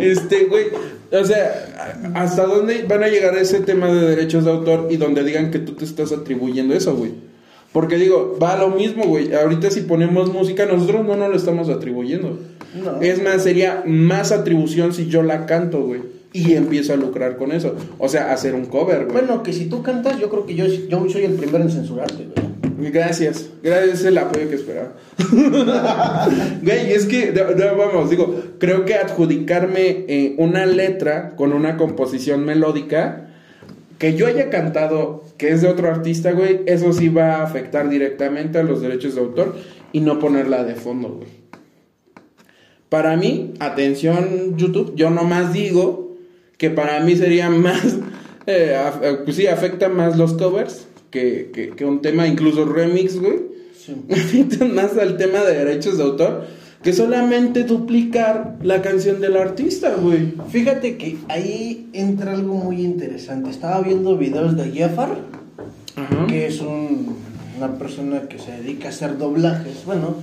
este, 0.00 0.46
güey. 0.46 0.66
O 1.10 1.24
sea, 1.24 2.10
¿hasta 2.14 2.44
dónde 2.44 2.84
van 2.86 3.04
a 3.04 3.08
llegar 3.08 3.36
ese 3.38 3.60
tema 3.60 3.90
de 3.90 4.08
derechos 4.08 4.44
de 4.44 4.50
autor 4.50 4.88
y 4.90 4.96
donde 4.96 5.24
digan 5.24 5.50
que 5.50 5.60
tú 5.60 5.72
te 5.72 5.84
estás 5.84 6.12
atribuyendo 6.12 6.74
eso, 6.74 6.96
güey? 6.96 7.12
Porque 7.72 7.96
digo, 7.96 8.36
va 8.42 8.56
lo 8.56 8.70
mismo, 8.70 9.04
güey. 9.04 9.34
Ahorita 9.34 9.70
si 9.70 9.82
ponemos 9.82 10.32
música, 10.32 10.66
nosotros 10.66 11.06
no 11.06 11.16
nos 11.16 11.30
lo 11.30 11.36
estamos 11.36 11.68
atribuyendo. 11.68 12.38
Es 13.00 13.22
más, 13.22 13.42
sería 13.42 13.82
más 13.86 14.32
atribución 14.32 14.92
si 14.92 15.08
yo 15.08 15.22
la 15.22 15.46
canto, 15.46 15.82
güey. 15.82 16.02
Y 16.32 16.54
empiezo 16.54 16.92
a 16.92 16.96
lucrar 16.96 17.36
con 17.36 17.52
eso. 17.52 17.74
O 17.98 18.08
sea, 18.08 18.32
hacer 18.32 18.54
un 18.54 18.66
cover, 18.66 19.06
güey. 19.06 19.12
Bueno, 19.12 19.42
que 19.42 19.52
si 19.52 19.66
tú 19.66 19.82
cantas, 19.82 20.20
yo 20.20 20.28
creo 20.28 20.46
que 20.46 20.54
yo, 20.54 20.66
yo 20.66 21.08
soy 21.08 21.24
el 21.24 21.34
primero 21.34 21.64
en 21.64 21.70
censurarte, 21.70 22.26
güey. 22.26 22.48
Gracias. 22.92 23.48
Gracias, 23.62 24.00
es 24.00 24.04
el 24.06 24.18
apoyo 24.18 24.48
que 24.48 24.54
esperaba. 24.54 24.92
güey, 26.62 26.92
es 26.92 27.06
que, 27.06 27.32
vamos, 27.76 28.10
digo, 28.10 28.40
creo 28.58 28.84
que 28.84 28.94
adjudicarme 28.94 30.04
eh, 30.06 30.34
una 30.38 30.64
letra 30.64 31.34
con 31.34 31.52
una 31.52 31.76
composición 31.76 32.44
melódica 32.44 33.24
que 33.98 34.14
yo 34.14 34.28
haya 34.28 34.48
cantado 34.48 35.24
que 35.38 35.50
es 35.50 35.62
de 35.62 35.68
otro 35.68 35.88
artista, 35.88 36.32
güey, 36.32 36.60
eso 36.66 36.92
sí 36.92 37.08
va 37.08 37.36
a 37.36 37.42
afectar 37.42 37.88
directamente 37.88 38.58
a 38.58 38.62
los 38.62 38.80
derechos 38.80 39.14
de 39.14 39.20
autor 39.20 39.56
y 39.92 40.00
no 40.00 40.18
ponerla 40.18 40.64
de 40.64 40.74
fondo, 40.74 41.08
güey. 41.08 41.47
Para 42.88 43.16
mí, 43.16 43.54
atención 43.58 44.56
YouTube, 44.56 44.94
yo 44.96 45.10
nomás 45.10 45.52
digo 45.52 46.16
que 46.56 46.70
para 46.70 47.00
mí 47.00 47.16
sería 47.16 47.50
más, 47.50 47.98
eh, 48.46 48.76
eh, 49.02 49.18
pues 49.24 49.36
sí, 49.36 49.46
afecta 49.46 49.88
más 49.88 50.16
los 50.16 50.34
covers 50.34 50.86
que, 51.10 51.72
que, 51.76 51.84
un 51.84 52.02
tema, 52.02 52.26
incluso 52.26 52.64
remix, 52.64 53.18
güey. 53.18 53.40
Sí. 53.76 54.46
más 54.72 54.96
al 54.98 55.16
tema 55.16 55.42
de 55.44 55.64
derechos 55.64 55.96
de 55.96 56.04
autor 56.04 56.44
que 56.82 56.92
solamente 56.92 57.64
duplicar 57.64 58.56
la 58.62 58.82
canción 58.82 59.20
del 59.20 59.36
artista, 59.36 59.94
güey. 60.00 60.34
Fíjate 60.48 60.96
que 60.96 61.18
ahí 61.28 61.88
entra 61.92 62.32
algo 62.32 62.54
muy 62.54 62.82
interesante. 62.82 63.50
Estaba 63.50 63.80
viendo 63.80 64.16
videos 64.16 64.56
de 64.56 64.70
Jeffar, 64.70 65.16
que 66.28 66.46
es 66.46 66.60
una 66.60 67.78
persona 67.78 68.28
que 68.28 68.38
se 68.38 68.52
dedica 68.52 68.88
a 68.88 68.90
hacer 68.90 69.18
doblajes. 69.18 69.84
Bueno, 69.84 70.16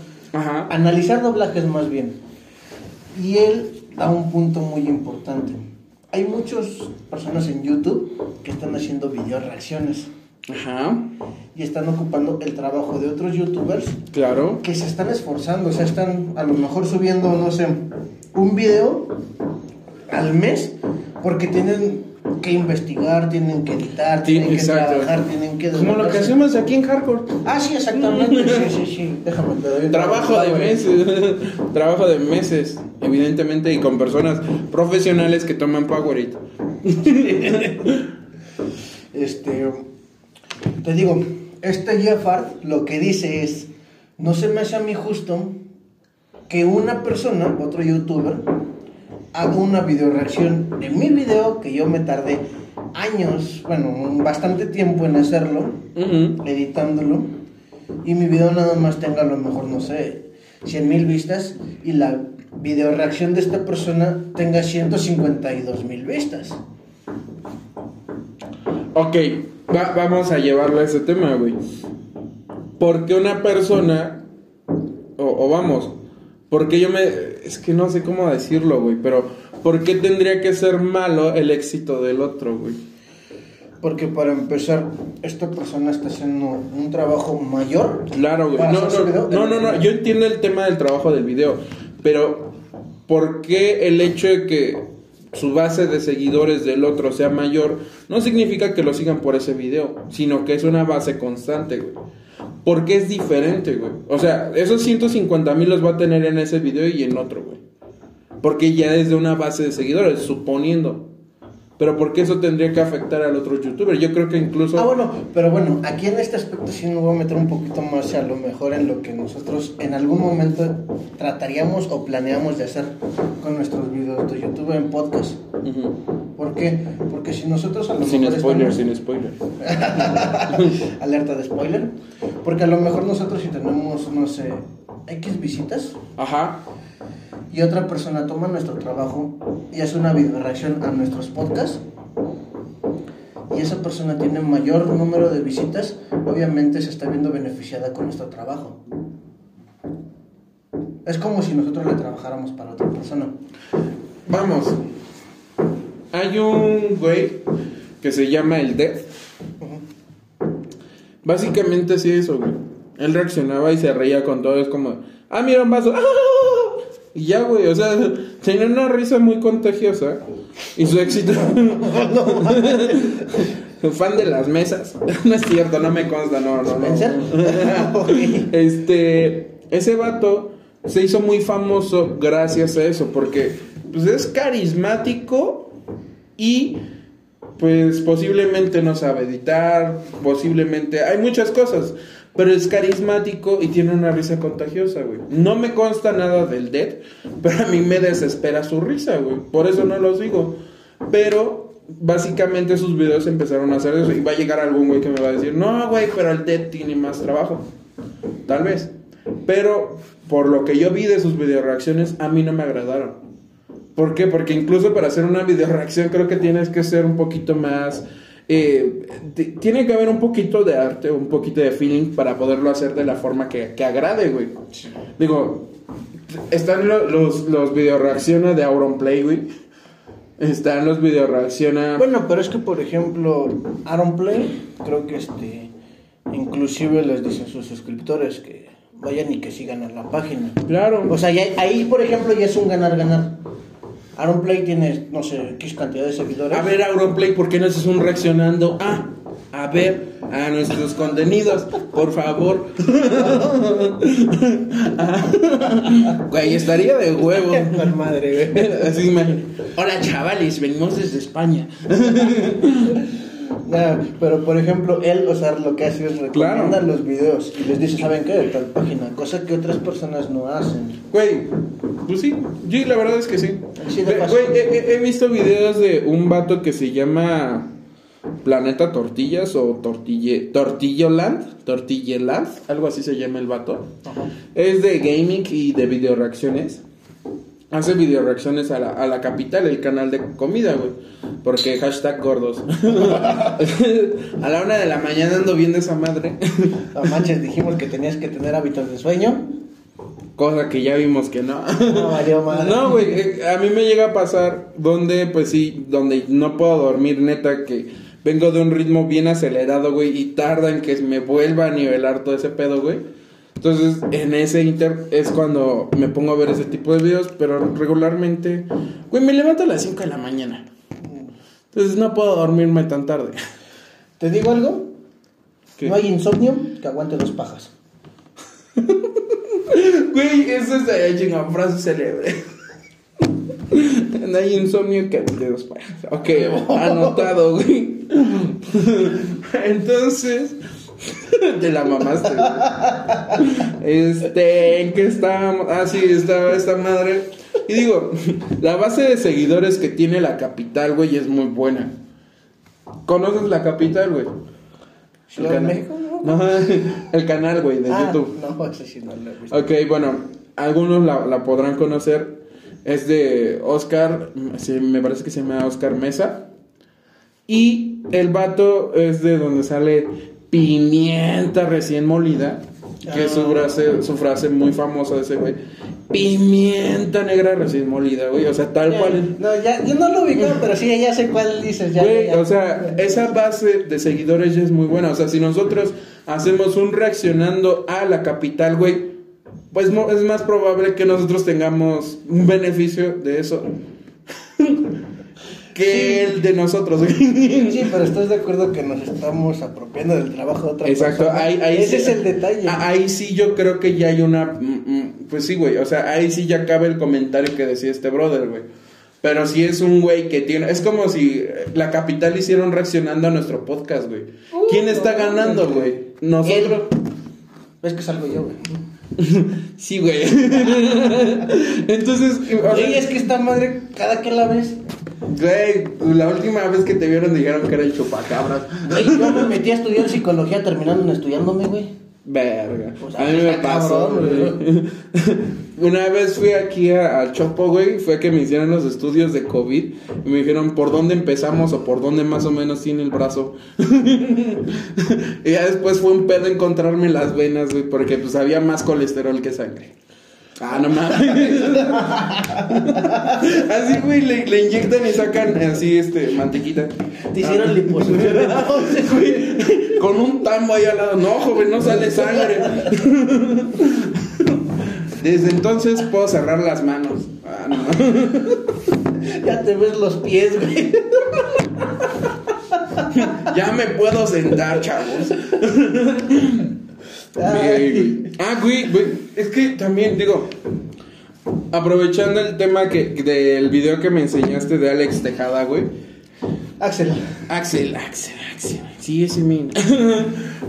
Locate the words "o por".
441.74-442.02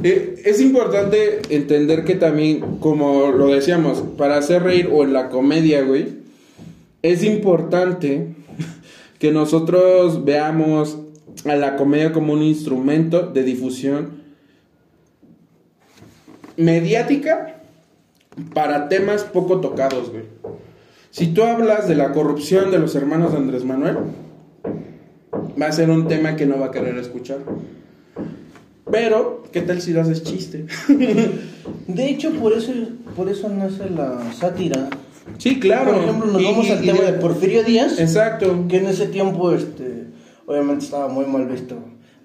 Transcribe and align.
Eh, 0.02 0.42
es 0.44 0.60
importante 0.60 1.40
entender 1.48 2.04
que 2.04 2.16
también, 2.16 2.60
como 2.80 3.30
lo 3.32 3.48
decíamos, 3.48 4.04
para 4.18 4.36
hacer 4.36 4.62
reír 4.62 4.90
o 4.92 5.04
en 5.04 5.14
la 5.14 5.30
comedia, 5.30 5.82
güey, 5.82 6.18
es 7.02 7.24
importante 7.24 8.34
que 9.18 9.32
nosotros 9.32 10.24
veamos 10.26 10.98
a 11.46 11.56
la 11.56 11.76
comedia 11.76 12.12
como 12.12 12.34
un 12.34 12.42
instrumento 12.42 13.22
de 13.22 13.42
difusión 13.42 14.25
mediática 16.56 17.60
para 18.54 18.88
temas 18.88 19.24
poco 19.24 19.60
tocados, 19.60 20.10
güey. 20.10 20.24
Si 21.10 21.28
tú 21.28 21.42
hablas 21.42 21.88
de 21.88 21.94
la 21.94 22.12
corrupción 22.12 22.70
de 22.70 22.78
los 22.78 22.94
hermanos 22.94 23.32
de 23.32 23.38
Andrés 23.38 23.64
Manuel, 23.64 23.96
va 25.60 25.66
a 25.66 25.72
ser 25.72 25.88
un 25.90 26.08
tema 26.08 26.36
que 26.36 26.44
no 26.46 26.58
va 26.58 26.66
a 26.66 26.70
querer 26.70 26.96
escuchar. 26.98 27.38
Pero, 28.90 29.42
¿qué 29.52 29.62
tal 29.62 29.80
si 29.80 29.92
lo 29.92 30.02
haces 30.02 30.22
chiste? 30.22 30.66
De 31.88 32.08
hecho, 32.08 32.30
por 32.32 32.52
eso, 32.52 32.72
por 33.16 33.28
eso 33.28 33.48
nace 33.48 33.88
la 33.90 34.32
sátira. 34.32 34.88
Sí, 35.38 35.58
claro. 35.58 35.92
Por 35.94 36.02
ejemplo, 36.04 36.32
nos 36.32 36.42
Y- 36.42 36.44
vamos 36.44 36.66
y- 36.66 36.70
al 36.72 36.84
y 36.84 36.86
tema 36.86 37.00
de- 37.04 37.12
de 37.12 37.18
Porfirio 37.18 37.64
Díaz. 37.64 37.98
Exacto. 37.98 38.66
que 38.68 38.76
en 38.78 38.86
ese 38.86 39.06
tiempo 39.06 39.50
este 39.52 40.04
obviamente 40.46 40.84
estaba 40.84 41.08
muy 41.08 41.24
mal 41.26 41.46
visto 41.46 41.76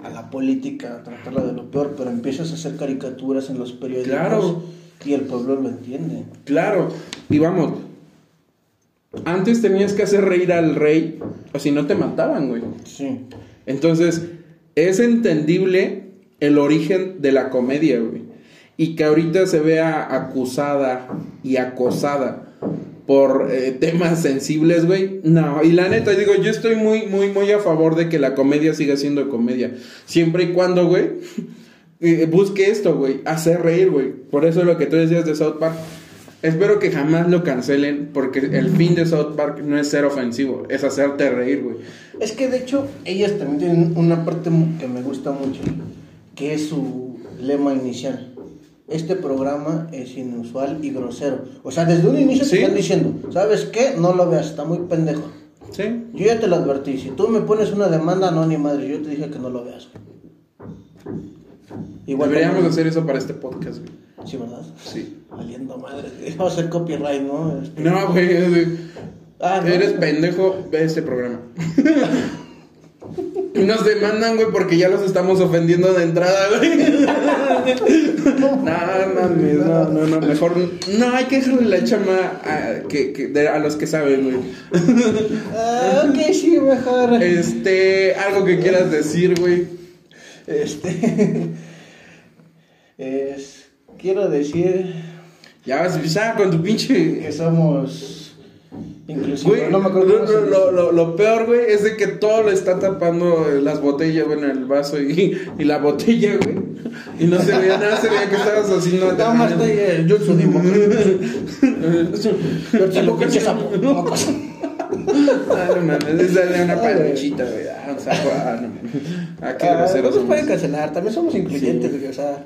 a 0.04 0.10
la 0.10 0.30
política 0.30 1.02
tratarla 1.04 1.44
de 1.44 1.54
lo 1.54 1.70
peor 1.72 1.94
pero 1.98 2.10
empiezas 2.10 2.52
a 2.52 2.56
hacer 2.56 2.76
caricaturas 2.78 3.50
en 3.50 3.58
los 3.60 3.72
periódicos 3.74 4.12
Claro. 4.12 4.64
y 5.06 5.14
el 5.14 5.22
pueblo 5.22 5.56
lo 5.56 5.70
entiende 5.70 6.24
Claro. 6.46 6.90
Y 7.30 7.40
vamos. 7.40 7.74
Antes 9.26 9.62
tenías 9.62 9.94
que 9.94 10.04
hacer 10.04 10.24
reír 10.24 10.54
al 10.54 10.76
rey, 10.76 11.20
o 11.54 11.60
si 11.60 11.72
no 11.72 11.86
te 11.86 11.96
mataban, 11.96 12.48
güey. 12.50 12.62
sí 12.86 13.20
Entonces, 13.66 14.24
es 14.76 15.00
entendible 15.00 16.04
el 16.40 16.58
origen 16.58 17.22
de 17.22 17.32
la 17.34 17.50
comedia, 17.50 18.00
güey. 18.00 18.24
Y 18.78 18.96
que 18.96 19.04
ahorita 19.04 19.46
se 19.48 19.60
vea 19.60 20.16
acusada 20.16 21.08
y 21.44 21.58
acosada 21.58 22.51
por 23.06 23.50
eh, 23.52 23.72
temas 23.72 24.22
sensibles, 24.22 24.86
güey. 24.86 25.22
No, 25.24 25.64
y 25.64 25.72
la 25.72 25.90
neta, 25.90 26.12
digo, 26.12 26.34
yo 26.36 26.50
estoy 26.50 26.76
muy, 26.76 27.08
muy, 27.08 27.30
muy 27.30 27.52
a 27.52 27.60
favor 27.60 27.96
de 27.96 28.10
que 28.10 28.20
la 28.20 28.36
comedia 28.36 28.74
siga 28.74 28.98
siendo 28.98 29.30
comedia. 29.30 29.76
Siempre 30.06 30.44
y 30.44 30.48
cuando, 30.54 30.88
güey, 30.88 31.10
eh, 32.00 32.28
busque 32.30 32.70
esto, 32.70 32.96
güey, 32.96 33.22
hacer 33.26 33.62
reír, 33.62 33.90
güey. 33.90 34.12
Por 34.12 34.46
eso 34.46 34.64
lo 34.64 34.78
que 34.78 34.86
tú 34.86 34.96
decías 34.96 35.26
de 35.26 35.36
South 35.36 35.58
Park. 35.60 35.76
Espero 36.42 36.80
que 36.80 36.90
jamás 36.90 37.30
lo 37.30 37.44
cancelen, 37.44 38.10
porque 38.12 38.40
el 38.40 38.72
fin 38.72 38.96
de 38.96 39.06
South 39.06 39.36
Park 39.36 39.60
no 39.64 39.78
es 39.78 39.90
ser 39.90 40.06
ofensivo, 40.06 40.66
es 40.70 40.84
hacerte 40.84 41.30
reír, 41.30 41.62
güey. 41.62 41.76
es 42.20 42.32
que 42.32 42.48
de 42.48 42.58
hecho 42.58 42.88
ellas 43.06 43.38
también 43.38 43.60
tienen 43.60 43.94
una 43.96 44.26
parte 44.26 44.50
que 44.80 44.88
me 44.88 45.04
gusta 45.04 45.32
mucho 45.32 45.62
que 46.36 46.56
es 46.56 46.70
su 46.70 47.20
lema 47.40 47.74
inicial 47.74 48.31
este 48.92 49.16
programa 49.16 49.88
es 49.92 50.16
inusual 50.18 50.80
y 50.84 50.92
grosero 50.92 51.40
o 51.64 51.72
sea 51.72 51.86
desde 51.86 52.08
un 52.08 52.18
inicio 52.20 52.46
Sí. 52.46 52.52
te 52.52 52.58
están 52.62 52.76
diciendo 52.76 53.32
sabes 53.32 53.66
qué 53.66 53.96
no 53.98 54.14
lo 54.14 54.30
veas 54.30 54.48
está 54.48 54.64
muy 54.66 54.80
pendejo 54.90 55.24
Sí. 55.72 55.84
yo 56.14 56.26
ya 56.26 56.40
te 56.40 56.48
lo 56.48 56.58
advertí 56.58 56.98
si 56.98 57.10
tú 57.12 57.28
me 57.30 57.42
pones 57.42 57.72
una 57.72 57.88
demanda 57.88 58.30
no 58.32 58.46
ni 58.46 58.58
madre 58.58 58.88
yo 58.90 59.02
te 59.02 59.10
dije 59.10 59.30
que 59.30 59.40
no 59.40 59.50
lo 59.50 59.64
veas 59.64 59.88
Igual 62.08 62.30
Deberíamos 62.32 62.66
hacer 62.66 62.88
eso 62.88 63.06
para 63.06 63.20
este 63.20 63.34
podcast, 63.34 63.78
güey. 63.80 63.92
Sí, 64.26 64.36
¿verdad? 64.38 64.62
Sí. 64.84 65.18
Valiendo 65.30 65.78
madre. 65.78 66.10
Vamos 66.38 66.54
a 66.54 66.58
hacer 66.58 66.70
copyright, 66.70 67.22
¿no? 67.22 67.62
Este... 67.62 67.82
No, 67.82 68.12
güey. 68.12 68.68
Ah, 69.40 69.62
Eres 69.66 69.94
pendejo, 69.94 70.58
ve 70.72 70.84
este 70.84 71.02
programa. 71.04 71.40
Nos 73.56 73.86
demandan, 73.86 74.36
güey, 74.36 74.48
porque 74.52 74.78
ya 74.78 74.90
los 74.90 75.02
estamos 75.04 75.40
ofendiendo 75.40 75.94
de 75.94 76.04
entrada, 76.04 76.58
güey. 76.58 76.72
no, 78.40 78.56
no, 78.56 79.86
no, 79.86 80.08
no, 80.08 80.22
mejor 80.22 80.58
no 80.98 81.16
hay 81.16 81.26
que 81.26 81.38
dejarle 81.38 81.70
la 81.70 81.84
chama 81.84 82.42
a, 82.44 82.88
que, 82.88 83.34
a 83.52 83.60
los 83.60 83.76
que 83.76 83.88
saben, 83.88 84.24
güey. 84.24 84.38
ah, 85.56 86.06
ok, 86.10 86.34
sí, 86.34 86.60
mejor. 86.60 87.22
Este, 87.22 88.16
algo 88.16 88.46
que 88.46 88.60
quieras 88.60 88.92
decir, 88.92 89.40
güey. 89.40 89.68
Este, 90.48 91.50
es, 92.98 93.66
quiero 93.98 94.30
decir. 94.30 94.94
Ya 95.66 95.82
vas 95.82 95.94
a 95.94 95.96
empezar 95.98 96.36
con 96.36 96.52
tu 96.52 96.62
pinche. 96.62 97.20
Que 97.20 97.32
somos 97.32 98.21
Inclusive, 99.12 99.68
no 99.70 99.80
me 99.80 99.88
acuerdo. 99.88 100.26
Lo, 100.26 100.72
lo, 100.72 100.92
lo, 100.92 101.16
peor, 101.16 101.46
güey, 101.46 101.62
es 101.68 101.84
de 101.84 101.98
que 101.98 102.08
todo 102.08 102.44
le 102.44 102.54
está 102.54 102.80
tapando 102.80 103.46
las 103.62 103.82
botellas, 103.82 104.26
bueno, 104.26 104.50
el 104.50 104.66
vaso 104.66 105.02
y, 105.02 105.38
y 105.58 105.64
la 105.66 105.80
botella, 105.80 106.38
güey. 106.38 106.56
Y 107.20 107.26
no 107.26 107.40
se 107.42 107.58
veía 107.58 107.78
nada, 107.78 107.98
se 107.98 108.10
veía 108.10 108.30
que 108.30 108.36
estabas 108.36 108.70
así, 108.70 108.98
no. 108.98 109.12
Nada 109.12 109.34
más 109.34 109.52
estoy, 109.52 109.72
eh, 109.72 110.06
yo 110.08 110.18
soy 110.18 110.42
Yo 113.82 114.06
Ah, 114.92 115.70
no 115.76 115.82
mames, 115.82 116.20
esa 116.20 116.42
de 116.42 116.64
una 116.64 116.82
panchita, 116.82 117.44
güey. 117.44 117.68
Ah, 117.68 117.96
o 117.96 118.00
sea, 118.00 118.14
ah, 118.14 118.62
no 118.62 119.48
Aquí 119.48 119.66
ah, 119.68 119.88
no 119.96 120.02
nos 120.10 120.18
pueden 120.20 120.46
cancelar, 120.46 120.92
también 120.94 121.14
somos 121.14 121.36
incluyentes, 121.36 121.92
güey, 121.92 122.08
o 122.08 122.14
sea. 122.14 122.46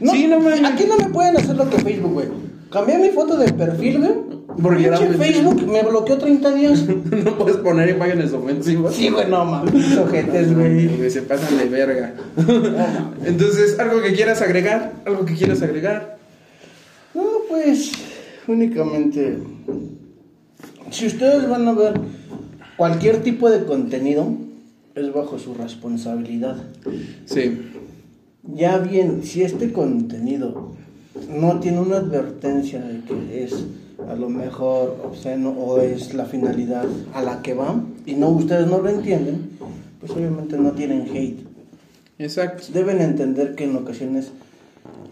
No, 0.00 0.12
sí, 0.12 0.26
no 0.26 0.40
mames. 0.40 0.64
Aquí 0.64 0.84
no 0.86 0.96
me 0.96 1.12
pueden 1.12 1.36
hacer 1.36 1.56
lo 1.56 1.68
que 1.70 1.78
Facebook, 1.78 2.12
güey. 2.12 2.28
Cambié 2.70 2.98
mi 2.98 3.10
foto 3.10 3.36
de 3.36 3.52
perfil, 3.52 3.98
güey 3.98 4.41
porque 4.60 4.86
era 4.86 4.98
Facebook 4.98 5.66
me 5.66 5.82
bloqueó 5.82 6.18
30 6.18 6.54
días. 6.54 6.86
no 7.24 7.38
puedes 7.38 7.56
poner 7.58 7.90
imágenes 7.90 8.32
ofensivas. 8.32 8.94
Sí, 8.94 9.08
güey, 9.08 9.28
no 9.28 9.44
mames. 9.44 9.96
Ojetes, 9.98 10.54
güey. 10.54 11.10
Se 11.10 11.22
pasan 11.22 11.58
de 11.58 11.64
verga. 11.66 12.14
Entonces, 13.24 13.78
¿algo 13.78 14.02
que 14.02 14.12
quieras 14.12 14.42
agregar? 14.42 14.92
¿Algo 15.06 15.24
que 15.24 15.34
quieras 15.34 15.62
agregar? 15.62 16.18
No, 17.14 17.22
pues, 17.48 17.92
únicamente. 18.46 19.38
Si 20.90 21.06
ustedes 21.06 21.48
van 21.48 21.68
a 21.68 21.72
ver 21.72 22.00
cualquier 22.76 23.22
tipo 23.22 23.48
de 23.50 23.64
contenido, 23.64 24.34
es 24.94 25.12
bajo 25.12 25.38
su 25.38 25.54
responsabilidad. 25.54 26.56
Sí. 27.24 27.70
Ya 28.54 28.78
bien, 28.78 29.22
si 29.22 29.42
este 29.42 29.72
contenido 29.72 30.72
no 31.28 31.60
tiene 31.60 31.80
una 31.80 31.98
advertencia 31.98 32.80
de 32.80 33.00
que 33.00 33.44
es 33.44 33.64
a 34.08 34.14
lo 34.14 34.28
mejor 34.28 35.00
obsceno 35.04 35.50
o 35.50 35.80
es 35.80 36.14
la 36.14 36.24
finalidad 36.24 36.86
a 37.14 37.22
la 37.22 37.42
que 37.42 37.54
van 37.54 37.94
y 38.06 38.14
no 38.14 38.28
ustedes 38.30 38.66
no 38.66 38.78
lo 38.78 38.88
entienden, 38.88 39.50
pues 40.00 40.12
obviamente 40.12 40.56
no 40.56 40.72
tienen 40.72 41.02
hate. 41.02 41.46
Exacto. 42.18 42.64
Deben 42.72 43.00
entender 43.00 43.54
que 43.54 43.64
en 43.64 43.76
ocasiones, 43.76 44.30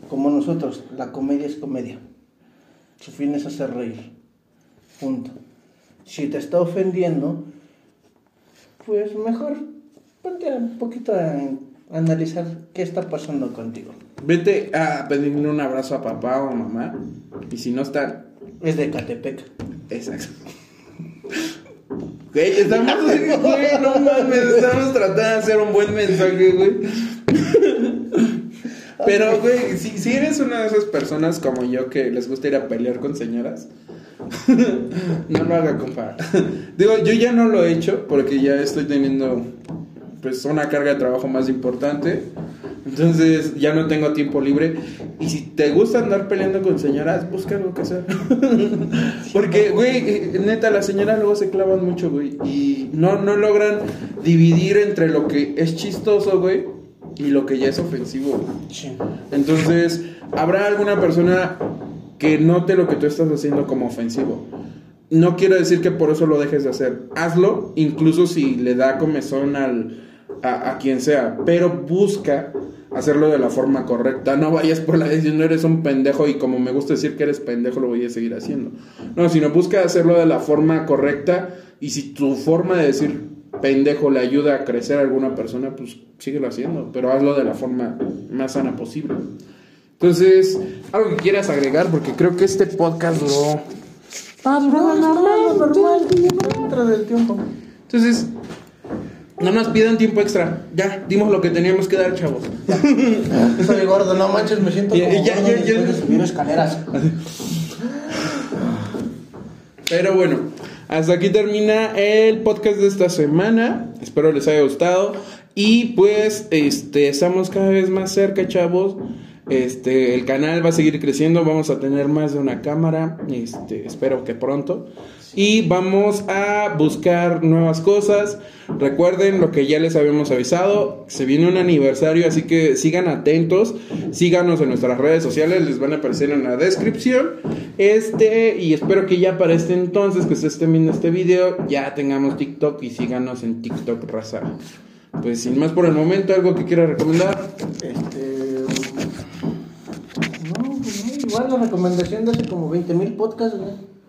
como 0.09 0.31
nosotros, 0.31 0.85
la 0.97 1.13
comedia 1.13 1.47
es 1.47 1.57
comedia. 1.57 1.99
Su 3.01 3.11
fin 3.11 3.35
es 3.35 3.47
hacer 3.47 3.75
reír. 3.75 4.13
Punto. 5.01 5.31
Si 6.05 6.27
te 6.27 6.39
está 6.39 6.61
ofendiendo, 6.61 7.45
pues 8.85 9.15
mejor 9.17 9.57
ponte 10.23 10.53
un 10.53 10.79
poquito 10.79 11.15
a 11.15 11.97
analizar 11.97 12.47
qué 12.73 12.83
está 12.83 13.09
pasando 13.09 13.53
contigo. 13.53 13.93
Vete 14.25 14.71
a 14.75 15.07
pedirle 15.09 15.49
un 15.49 15.61
abrazo 15.61 15.95
a 15.95 16.03
papá 16.03 16.43
o 16.43 16.51
a 16.51 16.55
mamá. 16.55 16.95
Y 17.51 17.57
si 17.57 17.71
no 17.71 17.83
está 17.83 18.27
es 18.63 18.77
de 18.77 18.91
Catepec. 18.91 19.45
Exacto. 19.91 20.29
Güey, 22.33 22.61
estamos, 22.61 22.95
güey, 23.03 23.81
no 23.83 23.99
mames, 23.99 24.39
estamos 24.39 24.93
tratando 24.93 25.23
de 25.23 25.29
hacer 25.29 25.59
un 25.59 25.73
buen 25.73 25.93
mensaje, 25.95 26.51
güey. 26.53 26.77
Pero, 29.05 29.41
güey, 29.41 29.77
si, 29.77 29.99
si 29.99 30.13
eres 30.13 30.39
una 30.39 30.61
de 30.61 30.69
esas 30.69 30.85
personas 30.85 31.41
como 31.41 31.65
yo 31.65 31.91
que 31.91 32.11
les 32.11 32.29
gusta 32.29 32.49
ir 32.49 32.55
a 32.55 32.69
pelear 32.69 33.01
con 33.01 33.17
señoras, 33.17 33.69
no 35.29 35.45
lo 35.45 35.55
haga, 35.55 35.79
compa. 35.79 36.17
Digo, 36.77 36.99
yo 36.99 37.13
ya 37.13 37.33
no 37.33 37.49
lo 37.49 37.65
he 37.65 37.73
hecho 37.73 38.07
porque 38.07 38.41
ya 38.41 38.61
estoy 38.61 38.85
teniendo, 38.85 39.45
pues, 40.21 40.45
una 40.45 40.69
carga 40.69 40.95
de 40.95 40.99
trabajo 40.99 41.29
más 41.29 41.49
importante. 41.49 42.25
Entonces 42.87 43.55
ya 43.57 43.75
no 43.75 43.87
tengo 43.87 44.13
tiempo 44.13 44.41
libre. 44.41 44.77
Y 45.19 45.29
si 45.29 45.43
te 45.43 45.71
gusta 45.71 46.01
andar 46.01 46.29
peleando 46.29 46.63
con 46.63 46.79
señoras, 46.79 47.31
busca 47.31 47.57
algo 47.57 47.75
que 47.75 47.83
hacer. 47.83 48.05
Porque, 49.33 49.71
güey, 49.71 50.31
neta, 50.45 50.71
las 50.71 50.87
señoras 50.87 51.19
luego 51.19 51.37
se 51.37 51.51
clavan 51.51 51.85
mucho, 51.85 52.11
güey. 52.11 52.39
Y 52.45 52.91
no, 52.93 53.21
no 53.21 53.37
logran 53.37 53.81
dividir 54.25 54.79
entre 54.79 55.09
lo 55.09 55.29
que 55.29 55.55
es 55.59 55.77
chistoso, 55.77 56.41
güey, 56.41 56.65
y 57.17 57.29
lo 57.29 57.45
que 57.45 57.59
ya 57.59 57.69
es 57.69 57.79
ofensivo. 57.79 58.45
Entonces, 59.31 60.03
habrá 60.33 60.67
alguna 60.67 61.01
persona 61.01 61.59
que 62.19 62.39
note 62.39 62.77
lo 62.77 62.89
que 62.89 62.97
tú 62.97 63.07
estás 63.07 63.31
haciendo 63.31 63.67
como 63.67 63.87
ofensivo. 63.87 64.47
No 65.11 65.37
quiero 65.37 65.57
decir 65.57 65.81
que 65.81 65.91
por 65.91 66.11
eso 66.11 66.27
lo 66.27 66.39
dejes 66.39 66.65
de 66.65 66.71
hacer. 66.71 67.03
Hazlo, 67.17 67.73
incluso 67.75 68.27
si 68.27 68.55
le 68.55 68.75
da 68.75 68.99
comezón 68.99 69.57
al, 69.57 70.10
a, 70.43 70.71
a 70.71 70.79
quien 70.79 71.01
sea. 71.01 71.39
Pero 71.45 71.71
busca 71.71 72.53
hacerlo 72.95 73.29
de 73.29 73.39
la 73.39 73.51
forma 73.51 73.87
correcta. 73.87 74.37
No 74.37 74.51
vayas 74.51 74.81
por 74.81 74.99
la 74.99 75.07
decisión, 75.07 75.41
eres 75.43 75.65
un 75.65 75.83
pendejo 75.83 76.27
y 76.27 76.35
como 76.35 76.59
me 76.59 76.73
gusta 76.73 76.95
decir 76.95 77.17
que 77.17 77.25
eres 77.25 77.41
pendejo, 77.41 77.81
lo 77.81 77.89
voy 77.89 78.05
a 78.05 78.11
seguir 78.11 78.35
haciendo. 78.35 78.73
No, 79.17 79.29
sino 79.29 79.51
busca 79.51 79.83
hacerlo 79.83 80.19
de 80.19 80.27
la 80.27 80.41
forma 80.41 80.87
correcta 80.87 81.51
y 81.81 81.91
si 81.91 82.13
tu 82.15 82.35
forma 82.35 82.77
de 82.77 82.87
decir 82.87 83.31
pendejo 83.61 84.11
le 84.11 84.21
ayuda 84.21 84.57
a 84.57 84.65
crecer 84.65 84.99
a 84.99 85.03
alguna 85.03 85.35
persona, 85.35 85.75
pues 85.77 85.99
síguelo 86.19 86.49
haciendo, 86.49 86.91
pero 86.93 87.13
hazlo 87.13 87.35
de 87.35 87.45
la 87.45 87.55
forma 87.55 87.99
más 88.31 88.53
sana 88.53 88.77
posible. 88.77 89.15
Entonces, 89.93 90.59
algo 90.93 91.11
que 91.11 91.17
quieras 91.17 91.51
agregar, 91.51 91.91
porque 91.91 92.13
creo 92.13 92.35
que 92.37 92.45
este 92.45 92.67
podcast 92.67 93.21
duró... 93.21 93.61
Ah, 94.45 94.59
duró 94.59 94.95
normal, 94.95 95.59
normal, 95.59 96.01
dentro 96.09 96.87
del 96.87 97.05
tiempo. 97.05 97.37
Entonces, 97.83 98.27
no 99.41 99.53
nos 99.53 99.69
pidan 99.69 99.99
tiempo 99.99 100.21
extra. 100.21 100.63
Ya, 100.75 101.05
dimos 101.09 101.31
lo 101.31 101.41
que 101.41 101.51
teníamos 101.51 101.89
que 101.89 101.97
dar, 101.97 102.15
chavos. 102.15 102.45
Soy 103.67 103.87
gordo, 103.87 104.15
no 104.15 104.29
manches, 104.29 104.61
me 104.61 104.71
siento 104.71 104.95
como 104.95 105.11
ya, 105.11 105.41
ya, 105.41 105.65
ya, 105.65 105.81
de 105.81 105.95
subir 105.95 106.21
escaleras. 106.21 106.79
Pero 109.89 110.15
bueno, 110.15 110.39
hasta 110.89 111.15
aquí 111.15 111.31
termina 111.31 111.99
el 111.99 112.41
podcast 112.41 112.77
de 112.77 112.87
esta 112.87 113.09
semana. 113.09 113.93
Espero 114.01 114.33
les 114.33 114.47
haya 114.47 114.63
gustado. 114.63 115.15
Y 115.55 115.95
pues, 115.95 116.47
este, 116.51 117.09
estamos 117.09 117.51
cada 117.51 117.71
vez 117.71 117.89
más 117.89 118.13
cerca, 118.13 118.47
chavos. 118.47 118.97
Este, 119.49 120.15
el 120.15 120.27
canal 120.27 120.65
va 120.65 120.69
a 120.69 120.73
seguir 120.73 121.01
creciendo, 121.01 121.45
vamos 121.45 121.71
a 121.71 121.81
tener 121.81 122.07
más 122.07 122.33
de 122.33 122.39
una 122.39 122.63
cámara, 122.63 123.19
este, 123.29 123.85
espero 123.85 124.23
que 124.23 124.37
pronto. 124.37 124.87
Y 125.35 125.63
vamos 125.69 126.25
a 126.29 126.75
buscar 126.77 127.45
nuevas 127.45 127.81
cosas. 127.81 128.39
Recuerden 128.79 129.41
lo 129.41 129.51
que 129.51 129.67
ya 129.67 129.79
les 129.79 129.97
habíamos 129.97 130.31
avisado, 130.31 131.05
se 131.09 131.25
viene 131.25 131.49
un 131.49 131.57
aniversario, 131.57 132.27
así 132.27 132.43
que 132.43 132.77
sigan 132.77 133.09
atentos, 133.09 133.75
síganos 134.13 134.61
en 134.61 134.69
nuestras 134.69 134.97
redes 134.99 135.23
sociales, 135.23 135.65
les 135.65 135.79
van 135.79 135.93
a 135.93 135.97
aparecer 135.97 136.31
en 136.31 136.45
la 136.45 136.57
descripción. 136.57 137.31
Este, 137.79 138.59
y 138.59 138.75
espero 138.75 139.07
que 139.07 139.19
ya 139.19 139.39
para 139.39 139.55
este 139.55 139.75
entonces 139.75 140.27
que 140.27 140.35
ustedes 140.35 140.55
estén 140.55 140.73
viendo 140.73 140.93
este 140.93 141.11
video, 141.11 141.67
ya 141.69 141.95
tengamos 141.95 142.37
TikTok 142.37 142.83
y 142.83 142.91
síganos 142.91 143.43
en 143.43 143.63
TikTok 143.63 144.09
raza. 144.11 144.43
Pues 145.23 145.43
sin 145.43 145.59
más 145.59 145.73
por 145.73 145.87
el 145.87 145.93
momento, 145.93 146.33
algo 146.33 146.55
que 146.55 146.65
quiera 146.65 146.87
recomendar. 146.87 147.51
Este 147.83 148.31
igual 151.31 151.49
la 151.49 151.57
recomendación 151.59 152.25
de 152.25 152.33
hace 152.33 152.49
como 152.49 152.69
20 152.71 152.95
mil 152.95 153.15
podcasts, 153.15 153.59
güey. 153.59 154.00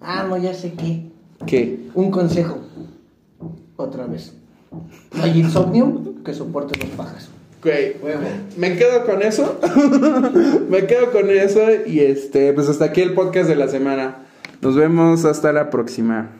Ah, 0.00 0.26
no, 0.28 0.36
ya 0.36 0.54
sé 0.54 0.72
qué. 0.72 1.10
¿Qué? 1.46 1.88
Un 1.94 2.10
consejo. 2.10 2.58
Otra 3.76 4.06
vez. 4.06 4.34
No 5.16 5.22
hay 5.22 5.40
insomnio 5.40 6.14
que 6.24 6.34
soporte 6.34 6.78
los 6.78 6.90
pajas. 6.90 7.28
Güey, 7.62 7.96
me 8.56 8.76
quedo 8.76 9.04
con 9.04 9.22
eso. 9.22 9.58
me 10.70 10.86
quedo 10.86 11.12
con 11.12 11.30
eso. 11.30 11.60
Y 11.86 12.00
este, 12.00 12.52
pues 12.52 12.68
hasta 12.68 12.86
aquí 12.86 13.02
el 13.02 13.14
podcast 13.14 13.48
de 13.48 13.56
la 13.56 13.68
semana. 13.68 14.26
Nos 14.62 14.76
vemos 14.76 15.24
hasta 15.24 15.52
la 15.52 15.70
próxima. 15.70 16.30